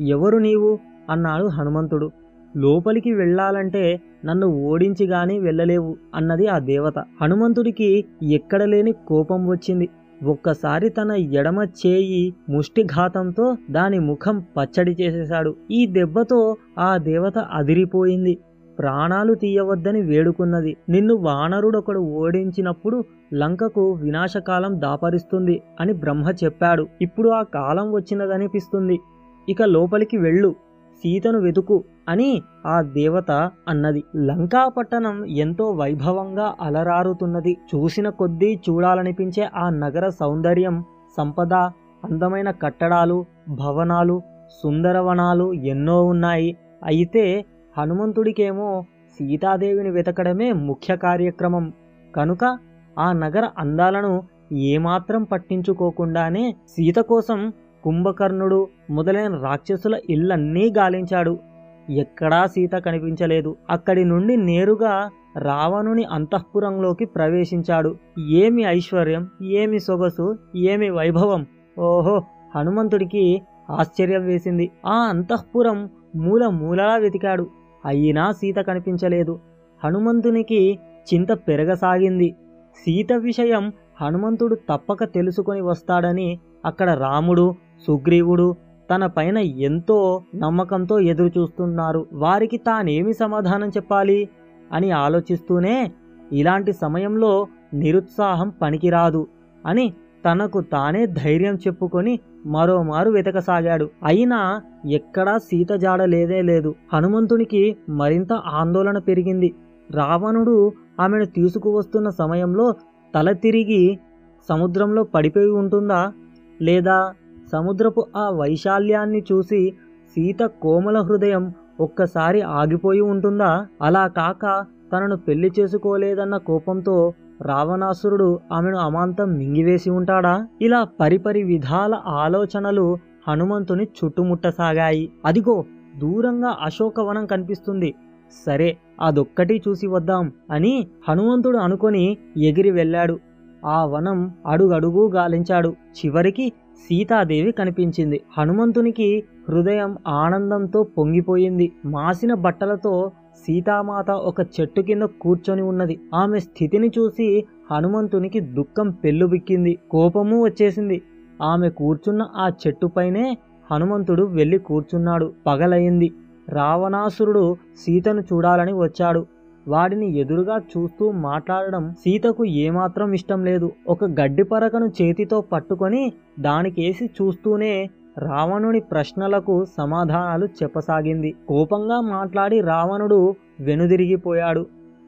ఎవరు 0.00 0.38
నీవు? 0.38 0.78
అన్నాడు 1.10 1.44
హనుమంతుడు. 1.44 2.10
లోపలికి 2.56 3.14
వెళ్ళాలంటే 3.14 4.00
నన్ను 4.24 4.46
ఓడించి 4.46 5.06
గాని 5.06 5.38
వెళ్ళలేవు 5.38 5.96
అన్నది 6.14 6.46
ఆ 6.46 6.58
దేవత. 6.58 6.98
హనుమంతుడికి 7.22 8.04
ఎక్కడలేని 8.22 8.92
కోపం 8.92 9.48
వచ్చింది. 9.48 9.88
ఒక్కసారి 10.24 10.88
తన 10.88 11.10
ఎడమ 11.10 11.66
చేయి 11.86 12.34
ముష్టిఘాతంతో 12.50 13.56
దాని 13.70 13.98
ముఖం 13.98 14.44
పచ్చడి 14.56 14.92
చేసేశాడు. 15.00 15.54
ఈ 15.70 15.86
దెబ్బతో 15.86 16.56
ఆ 16.78 16.96
దేవత 16.96 17.38
అదిరిపోయింది. 17.38 18.38
ప్రాణాలు 18.78 19.34
తీయవద్దని 19.34 20.02
వేడుకున్నది. 20.02 20.76
నిన్ను 20.88 21.14
వానరుడొకడు 21.14 22.00
ఓడించినప్పుడు 22.00 23.04
లంకకు 23.34 23.92
వినాశకాలం 23.92 24.80
దాపరిస్తుంది 24.80 25.62
అని 25.80 25.92
బ్రహ్మ 25.92 26.30
చెప్పాడు. 26.44 26.86
ఇప్పుడు 27.02 27.28
ఆ 27.28 27.42
కాలం 27.42 27.92
వచ్చినదనిపిస్తుంది. 27.92 28.98
ఇక 29.48 29.62
లోపలికి 29.62 30.16
వెళ్ళు 30.16 30.50
సీతను 31.04 31.38
వెతుకు 31.38 31.84
అని 32.08 32.42
ఆ 32.66 32.82
దేవత 32.82 33.30
అన్నది. 33.68 34.02
లంకా 34.16 34.68
పట్టణం 34.68 35.24
ఎంతో 35.24 35.70
వైభవంగా 35.70 36.54
అలరారుతున్నది. 36.60 37.56
చూసిన 37.70 38.08
కొద్దీ 38.08 38.60
చూడాలనిపించే 38.70 39.48
ఆ 39.56 39.70
నగర 39.70 40.08
సౌందర్యం 40.08 40.84
సంపద 41.16 41.54
అందమైన 42.04 42.50
కట్టడాలు 42.50 43.24
భవనాలు 43.48 44.22
సుందరవనాలు 44.62 45.52
ఎన్నో 45.52 46.04
ఉన్నాయి. 46.04 46.56
అయితే 46.84 47.24
హనుమంతుడికేమో 47.78 48.84
సీతాదేవిని 49.12 49.90
వెతకడమే 49.90 50.52
ముఖ్య 50.52 50.96
కార్యక్రమం. 50.96 51.72
కనుక 52.16 52.58
ఆ 52.98 53.12
నగర 53.12 53.48
అందాలను 53.58 54.22
ఏమాత్రం 54.52 55.22
పట్టించుకోకుండానే 55.22 56.56
సీత 56.68 56.96
కోసం 56.96 57.52
కుంభకర్ణుడు 57.84 58.68
మొదలైన 58.90 59.34
రాక్షసుల 59.34 60.00
ఇళ్ళన్నీ 60.10 60.72
గాలించాడు. 60.78 61.38
ఎక్కడా 61.90 62.46
సీత 62.46 62.72
కనిపించలేదు. 62.72 63.56
అక్కడి 63.70 64.04
నుండి 64.04 64.36
నేరుగా 64.36 65.10
రావణుని 65.38 66.04
అంతఃపురంలోకి 66.04 67.04
ప్రవేశించాడు. 67.04 67.96
ఏమి 68.30 68.62
ఐశ్వర్యం 68.62 69.30
ఏమి 69.42 69.78
సొగసు 69.80 70.38
ఏమి 70.56 70.90
వైభవం. 70.90 71.46
ఓహో 71.78 72.22
హనుమంతుడికి 72.56 73.42
ఆశ్చర్యం 73.70 74.24
వేసింది. 74.24 74.70
ఆ 74.86 74.94
అంతఃపురం 74.94 75.90
మూల 76.16 76.46
మూలలా 76.46 76.96
వెతికాడు. 76.96 77.46
అయినా 77.84 78.32
సీత 78.32 78.56
కనిపించలేదు. 78.56 79.40
హనుమంతునికి 79.84 80.78
చింత 81.14 81.32
పెరగసాగింది. 81.32 82.34
సీత 82.76 83.12
విషయం 83.12 83.72
హనుమంతుడు 84.00 84.54
తప్పక 84.54 85.04
తెలుసుకొని 85.04 85.60
వస్తాడని 85.60 86.38
అక్కడ 86.64 86.90
రాముడు 86.90 87.54
సుగ్రీవుడు 87.86 88.56
తన 88.94 89.06
పైన 89.06 89.38
ఎంతో 89.38 90.22
నమ్మకంతో 90.34 91.00
ఎదురుచూస్తున్నారు. 91.00 92.06
వారికి 92.12 92.56
తానేమి 92.56 93.12
సమాధానం 93.12 93.68
చెప్పాలి? 93.68 94.28
అని 94.72 94.90
ఆలోచిస్తూనే 94.90 95.92
ఇలాంటి 96.32 96.72
సమయంలో 96.72 97.46
నిరుత్సాహం 97.74 98.52
పనికిరాదు 98.62 99.26
అని 99.66 99.94
తనకు 100.24 100.60
తానే 100.60 101.06
ధైర్యం 101.06 101.54
చెప్పుకొని 101.54 102.18
మరోమారు 102.46 103.10
వెతకసాగాడు. 103.10 103.90
అయినా 104.04 104.60
ఎక్కడా 104.86 105.38
సీత 105.38 105.72
జాడ 105.72 106.02
లేదే 106.02 106.42
లేదు. 106.42 106.74
హనుమంతునికి 106.92 107.76
మరింత 107.88 108.32
ఆందోళన 108.32 108.98
పెరిగింది. 108.98 109.54
రావణుడు 109.90 110.72
ఆమెను 111.00 111.24
తీసుకువస్తున్న 111.24 112.08
సమయంలో 112.08 112.74
తల 113.14 113.32
తిరిగి 113.32 113.98
సముద్రంలో 114.48 115.04
పడిపోయి 115.04 115.50
ఉంటుందా? 115.50 116.12
లేదా 116.62 117.14
సముద్రపు 117.52 118.06
ఆ 118.16 118.30
వైశాల్యాన్ని 118.30 119.24
చూసి 119.32 119.74
సీత 120.08 120.44
కోమల 120.44 121.00
హృదయం 121.00 121.52
ఒక్కసారి 121.80 122.40
ఆగిపోయి 122.40 123.00
ఉంటుందా? 123.00 123.66
అలా 123.82 124.08
కాక 124.08 124.64
తనను 124.92 125.16
పెళ్ళి 125.16 125.52
చేసుకోలేదన్న 125.58 126.36
కోపంతో 126.36 127.14
రావణాసురుడు 127.42 128.40
ఆమెను 128.52 128.78
అమాంతం 128.78 129.32
మింగివేసి 129.32 129.90
ఉంటాడా? 129.90 130.48
ఇలా 130.62 130.84
పరిపరి 131.00 131.42
విధాల 131.42 132.00
ఆలోచనలు 132.06 132.96
హనుమంతుని 133.28 133.84
చుట్టుముట్టసాగాయి. 133.84 135.12
అదిగో 135.24 135.64
దూరంగా 135.98 136.56
అశోకవనం 136.62 137.26
కనిపిస్తుంది. 137.26 137.94
సరే 138.46 138.76
అదొక్కటి 139.00 139.62
చూసి 139.68 139.86
వద్దాం 139.86 140.32
అని 140.50 140.86
హనుమంతుడు 141.08 141.58
అనుకొని 141.58 142.16
ఎగిరి 142.36 142.70
వెళ్ళాడు. 142.70 143.18
ఆ 143.64 143.84
వనం 143.84 144.34
అడుగడుగు 144.46 145.10
గాలించాడు. 145.10 145.68
చివరికి 145.68 146.52
సీతాదేవి 146.76 147.52
కనిపించింది. 147.52 148.20
హనుమంతునికి 148.38 149.24
హృదయం 149.48 149.98
ఆనందంతో 150.08 150.82
పొంగిపోయింది. 150.82 151.72
మాసిన 151.84 152.34
బట్టలతో 152.34 153.12
సీతామాత 153.34 154.10
ఒక 154.10 154.40
చెట్టు 154.40 154.80
కింద 154.80 155.02
కూర్చొని 155.02 155.62
ఉన్నది. 155.62 156.00
ఆమె 156.14 156.40
స్థితిని 156.40 156.88
చూసి 156.98 157.44
హనుమంతునికి 157.70 158.40
దుఃఖం 158.40 158.90
పెళ్ళుబిక్కింది. 158.90 159.78
కోపము 159.90 160.44
వచ్చేసింది. 160.44 161.02
ఆమె 161.42 161.68
కూర్చున్న 161.70 162.26
ఆ 162.36 162.50
చెట్టుపైనే 162.66 163.38
హనుమంతుడు 163.70 164.22
వెళ్ళి 164.22 164.58
కూర్చున్నాడు. 164.58 165.32
పగలయింది. 165.46 166.12
రావణాసురుడు 166.48 167.56
సీతను 167.78 168.20
చూడాలని 168.20 168.72
వచ్చాడు. 168.72 169.26
వాడిని 169.68 170.18
ఎదురుగా 170.18 170.58
చూస్తూ 170.58 171.10
మాట్లాడడం 171.10 171.90
సీతకు 171.92 172.44
ఏమాత్రం 172.44 173.12
ఇష్టం 173.12 173.44
లేదు. 173.44 173.72
ఒక 173.88 174.04
గడ్డి 174.04 174.42
పరకను 174.42 174.86
చేతితో 174.86 175.40
పట్టుకొని 175.40 176.12
దానికేసి 176.40 177.04
చూస్తూనే 177.06 177.90
రావణుని 178.18 178.80
ప్రశ్నలకు 178.80 179.64
సమాధానాలు 179.64 180.46
చెప్పసాగింది. 180.46 181.34
కోపంగా 181.48 182.00
మాట్లాడి 182.00 182.60
రావణుడు 182.60 183.34
వెనుదిరిగిపోయాడు. 183.60 184.66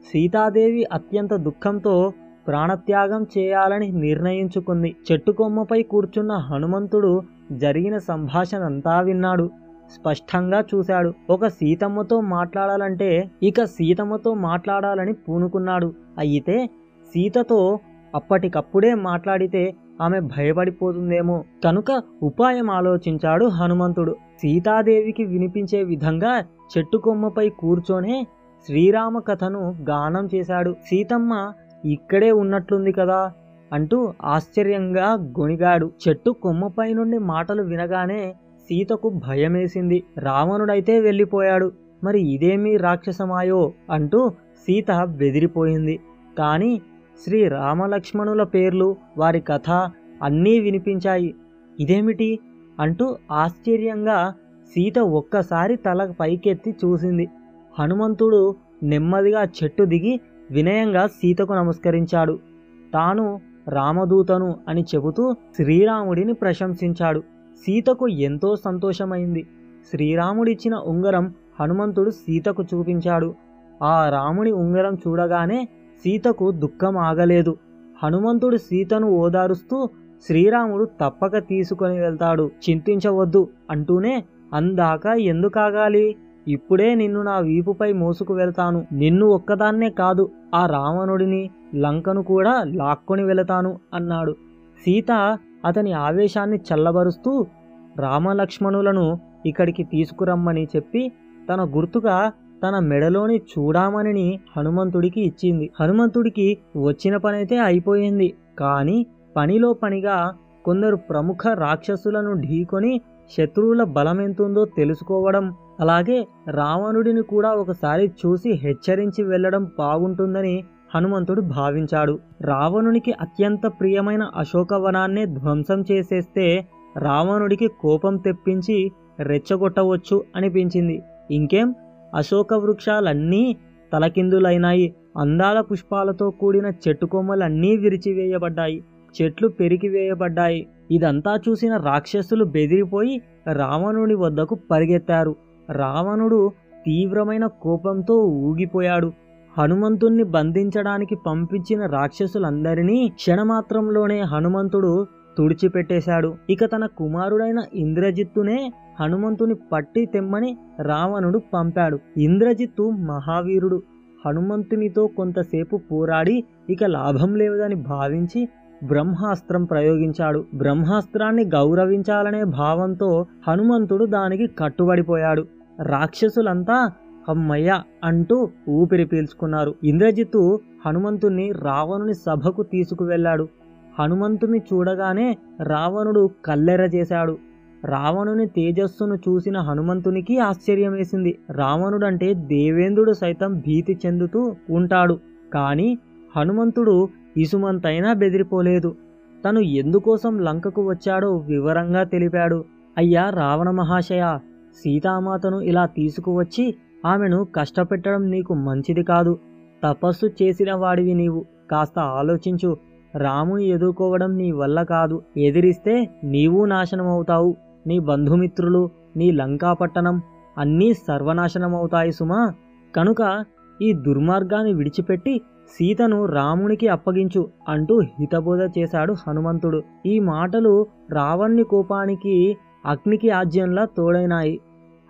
సీతాదేవి 0.09 0.83
అత్యంత 0.93 1.33
దుఃఖంతో 1.33 2.13
ప్రాణత్యాగం 2.47 3.25
చేయాలని 3.37 3.91
నిర్ణయించుకుంది. 3.91 4.95
చెట్టు 5.11 5.31
కొమ్మపై 5.31 5.83
కూర్చున్న 5.83 6.31
హనుమంతుడు 6.31 7.21
జరిగిన 7.51 7.97
సంభాషణ 7.97 8.63
అంతా 8.63 9.01
విన్నాడు. 9.01 9.49
స్పష్టంగా 9.95 10.63
చూశాడు. 10.75 11.13
ఒక 11.29 11.47
సీతమ్మతో 11.47 12.21
మాట్లాడాలంటే 12.21 13.29
ఇక 13.43 13.63
సీతమ్మతో 13.63 14.33
మాట్లాడాలని 14.33 15.13
పూనుకున్నాడు. 15.13 15.93
అయితే 16.17 16.65
సీతతో 17.13 17.79
అప్పటికప్పుడే 18.15 18.93
మాట్లాడితే 18.93 19.75
ఆమె 20.01 20.19
భయపడిపోతుందేమో. 20.19 21.43
కనుక 21.63 22.01
ఉపాయం 22.23 22.69
ఆలోచించాడు 22.69 23.45
హనుమంతుడు. 23.45 24.15
సీతాదేవికి 24.39 25.23
వినిపించే 25.23 25.83
విధంగా 25.83 26.43
చెట్టు 26.77 26.97
కొమ్మపై 26.97 27.49
కూర్చొనే 27.49 28.27
శ్రీరామ 28.65 29.19
కథను 29.19 29.75
గానం 29.89 30.29
చేశాడు. 30.35 30.75
సీతమ్మ 30.85 31.51
ఇక్కడే 31.85 32.31
ఉన్నట్లుంది 32.31 32.91
కదా 32.91 33.31
అంటూ 33.73 34.13
ఆశ్చర్యంగా 34.23 35.13
గొణిగాడు. 35.13 35.91
చెట్టు 36.07 36.29
కొమ్మపై 36.29 36.93
నుండి 36.93 37.17
మాటలు 37.17 37.63
వినగానే 37.63 38.35
సీతకు 38.59 39.09
భయమేసింది. 39.09 40.03
రావణుడైతే 40.17 40.99
వెళ్ళిపోయాడు. 40.99 41.71
మరి 42.03 42.21
ఇదేమి 42.21 42.77
రాక్షసమాయో 42.77 43.71
అంటూ 43.91 44.29
సీత 44.29 45.03
బెదిరిపోయింది. 45.03 45.99
కానీ 46.39 46.81
శ్రీ 47.23 47.47
రామలక్ష్మణుల 47.47 48.43
పేర్లు 48.43 48.95
వారి 49.17 49.41
కథ 49.41 49.91
అన్నీ 50.23 50.59
వినిపించాయి. 50.59 51.35
ఇదేమిటి? 51.79 52.39
అంటూ 52.79 53.17
ఆశ్చర్యంగా 53.31 54.33
సీత 54.67 54.99
ఒక్కసారి 54.99 55.75
తల 55.75 56.13
పైకెత్తి 56.19 56.75
చూసింది. 56.85 57.27
హనుమంతుడు 57.79 58.55
నెమ్మదిగా 58.83 59.43
చెట్టు 59.43 59.83
దిగి 59.83 60.19
వినయంగా 60.51 61.07
సీతకు 61.07 61.53
నమస్కరించాడు. 61.53 62.39
తాను 62.93 63.41
రామదూతను 63.69 64.55
అని 64.67 64.81
చెబుతూ 64.81 65.33
శ్రీరాముడిని 65.33 66.33
ప్రశంసించాడు. 66.33 67.19
సీతకు 67.65 68.07
ఎంతో 68.07 68.55
సంతోషమైంది. 68.55 69.47
శ్రీరాముడిచ్చిన 69.91 70.75
ఉంగరం 70.75 71.33
హనుమంతుడు 71.59 72.09
సీతకు 72.09 72.63
చూపించాడు. 72.63 73.35
ఆ 73.83 74.09
రాముడి 74.09 74.51
ఉంగరం 74.51 74.95
చూడగానే 74.95 75.67
సీతకు 76.03 76.51
దుఃఖం 76.51 76.97
ఆగలేదు. 76.97 77.53
హనుమంతుడు 78.03 78.57
సీతను 78.57 79.07
ఓదారుస్తూ 79.09 79.89
శ్రీరాముడు 80.27 80.85
తప్పక 81.01 81.37
తీసుకొని 81.37 81.99
వెళ్తాడు 81.99 82.51
చింతించవద్దు 82.69 83.47
అంటూనే 83.69 84.23
అందాక 84.53 85.05
ఎందుకాగాలి? 85.05 86.15
ఇప్పుడే 86.47 86.95
నిన్ను 86.95 87.21
నా 87.21 87.39
వీపుపై 87.39 87.93
మోసుకు 87.93 88.33
వెళ్తాను. 88.33 88.85
నిన్ను 88.91 89.25
ఒక్కదాన్నే 89.27 89.89
కాదు 89.89 90.23
ఆ 90.53 90.65
రావణుడిని 90.65 91.49
లంకను 91.75 92.21
కూడా 92.23 92.63
లాక్కొని 92.75 93.23
వెళతాను 93.23 93.79
అన్నాడు. 93.93 94.33
సీత 94.83 95.11
అతని 95.65 95.93
ఆవేశాన్ని 95.93 96.59
చల్లబరుస్తూ 96.67 97.45
రామలక్ష్మణులను 97.99 99.19
ఇక్కడికి 99.45 99.83
తీసుకురమ్మని 99.83 100.67
చెప్పి 100.75 101.11
తన 101.49 101.63
గుర్తుగా 101.63 102.31
తన 102.63 102.79
మెడలోని 102.79 103.37
చూడామణిని 103.37 104.39
హనుమంతుడికి 104.57 105.21
ఇచ్చింది. 105.21 105.69
హనుమంతుడికి 105.81 106.57
వచ్చిన 106.75 107.17
పనైతే 107.17 107.57
అయిపోయింది. 107.57 108.33
కానీ 108.59 109.05
పనిలో 109.37 109.73
పనిగా 109.73 110.33
కొందరు 110.65 110.95
ప్రముఖ 110.95 111.47
రాక్షసులను 111.47 112.33
ఢీకొని 112.33 113.01
శత్రువుల 113.37 113.83
బలమెంతుందో 113.83 114.65
తెలుసుకోవడం 114.65 115.45
అలాగే 115.79 116.27
రావణుడిని 116.49 117.21
కూడా 117.21 117.53
ఒకసారి 117.53 118.11
చూసి 118.25 118.51
హెచ్చరించి 118.51 119.23
వెళ్ళడం 119.23 119.63
బాగుంటుందని 119.79 120.63
హనుమంతుడు 120.95 121.41
భావించాడు. 121.41 122.19
రావణునికి 122.41 123.11
అత్యంత 123.21 123.61
ప్రియమైన 123.79 124.23
అశోకవనాన్నే 124.35 125.25
ధ్వంసం 125.25 125.85
చేసేస్తే 125.91 126.67
రావణుడికి 126.97 127.67
కోపం 127.67 128.17
తెప్పించి 128.17 128.91
రెచ్చగొట్టవచ్చు 129.19 130.23
అనిపించింది. 130.35 131.01
ఇంకేం? 131.31 131.75
అశోక 132.15 132.53
వృక్షాలన్నీ 132.53 133.57
తలకిందులైనాయి. 133.93 134.95
అందాల 135.17 135.61
పుష్పాలతో 135.61 136.29
కూడిన 136.29 136.71
చెట్టు 136.87 137.05
కొమ్మలన్నీ 137.05 137.77
విరిచివేయబడ్డాయి. 137.77 138.83
చెట్లు 139.21 139.47
పెరిగివేయబడ్డాయి 139.47 140.67
ఇదంతా 140.91 141.39
చూసిన 141.49 141.77
రాక్షసులు 141.77 142.43
బెదిరిపోయి 142.45 143.21
రావణుడి 143.53 144.15
వద్దకు 144.15 144.57
పరిగెత్తారు. 144.71 145.35
రావణుడు 145.71 146.51
తీవ్రమైన 146.85 147.45
కోపంతో 147.45 148.13
ఊగిపోయాడు. 148.23 149.11
హనుమంతుణ్ణి 149.57 150.23
బంధించడానికి 150.23 151.15
పంపించిన 151.27 151.85
రాక్షసులందరినీ 151.85 153.11
క్షణమాత్రంలోనే 153.15 154.19
హనుమంతుడు 154.19 155.07
తుడిచిపెట్టేశాడు. 155.37 156.35
ఇక 156.49 156.65
తన 156.65 156.85
కుమారుడైన 156.85 157.59
ఇంద్రజిత్తునే 157.73 158.73
హనుమంతుని 158.99 159.55
పట్టి 159.71 160.05
తెమ్మని 160.05 160.57
రావణుడు 160.81 161.41
పంపాడు. 161.53 161.99
ఇంద్రజిత్తు 162.17 162.89
మహావీరుడు. 162.89 163.81
హనుమంతునితో 164.25 165.07
కొంతసేపు 165.07 165.81
పోరాడి 165.91 166.43
ఇక 166.69 166.83
లాభం 166.83 167.35
లేదని 167.35 167.75
భావించి 167.75 168.49
బ్రహ్మాస్త్రం 168.83 169.65
ప్రయోగించాడు. 169.65 170.45
బ్రహ్మాస్త్రాన్ని 170.53 171.45
గౌరవించాలనే 171.45 172.43
భావంతో 172.43 173.25
హనుమంతుడు 173.47 174.05
దానికి 174.05 174.47
కట్టుబడిపోయాడు. 174.47 175.45
రాక్షసులంతా 175.81 176.91
అమ్మయ్య 177.29 177.81
అంటూ 178.03 178.49
ఊపిరి 178.69 179.05
పీల్చుకున్నారు. 179.05 179.75
ఇంద్రజిత్తు 179.83 180.59
హనుమంతుణ్ణి 180.85 181.51
రావణుని 181.51 182.13
సభకు 182.13 182.63
తీసుకువెళ్ళాడు. 182.63 183.47
హనుమంతుని 183.99 184.59
చూడగానే 184.59 185.37
రావణుడు 185.63 186.29
కల్లెర 186.45 186.81
చేశాడు. 186.81 187.37
రావణుని 187.85 188.47
తేజస్సును 188.47 189.15
చూసిన 189.15 189.57
హనుమంతునికి 189.57 190.39
ఆశ్చర్యం 190.39 190.91
వేసింది. 190.91 191.37
రావణుడంటే 191.51 192.33
దేవేంద్రుడు 192.33 193.11
సైతం 193.11 193.59
భీతి 193.59 193.99
చెందుతూ 194.05 194.55
ఉంటాడు. 194.69 195.19
కానీ 195.53 195.97
హనుమంతుడు 196.37 197.07
ఇసుమంతైనా 197.37 198.13
బెదిరిపోలేదు. 198.13 198.95
తను 199.45 199.59
ఎందుకోసం 199.59 200.39
లంకకు 200.39 200.89
వచ్చాడో 200.89 201.37
వివరంగా 201.37 202.03
తెలిపాడు. 202.03 202.65
అయ్యా 202.97 203.29
రావణ 203.29 203.69
మహాశయ 203.69 204.39
సీతామాతను 204.75 205.61
ఇలా 205.61 205.85
తీసుకువచ్చి 205.85 206.75
ఆమెను 207.05 207.47
కష్టపెట్టడం 207.55 208.31
నీకు 208.31 208.53
మంచిది 208.53 209.03
కాదు. 209.03 209.39
తపస్సు 209.83 210.25
చేసిన 210.25 210.73
వాడివి 210.73 211.13
నీవు. 211.13 211.45
కాస్త 211.71 211.99
ఆలోచించు. 211.99 212.77
రాముని 213.17 213.65
ఎదుర్కోవడం 213.65 214.37
నీ 214.37 214.51
వల్ల 214.51 214.83
కాదు. 214.83 215.21
ఎదిరిస్తే 215.37 216.09
నీవు 216.23 216.65
నాశనమవుతావు. 216.65 217.55
నీ 217.87 217.99
బంధుమిత్రులు 217.99 218.89
నీ 219.15 219.31
లంకాపట్టణం 219.31 220.21
అన్నీ 220.57 220.93
సర్వనాశనమవుతాయి 220.93 222.11
సుమా. 222.11 222.53
కనుక 222.95 223.45
ఈ 223.81 223.93
దుర్మార్గాన్ని 223.93 224.73
విడిచిపెట్టి 224.73 225.41
సీతను 225.69 226.25
రామునికి 226.25 226.87
అప్పగించు 226.87 227.49
అంటూ 227.69 227.99
హితబోధ 227.99 228.61
చేశాడు 228.61 229.15
హనుమంతుడు. 229.27 229.81
ఈ 230.05 230.19
మాటలు 230.19 230.87
రావణ్ణి 231.11 231.63
కోపానికి 231.63 232.57
అగ్నికి 232.85 233.29
ఆజ్యంలా 233.29 233.85
తోడైనాయి. 233.85 234.59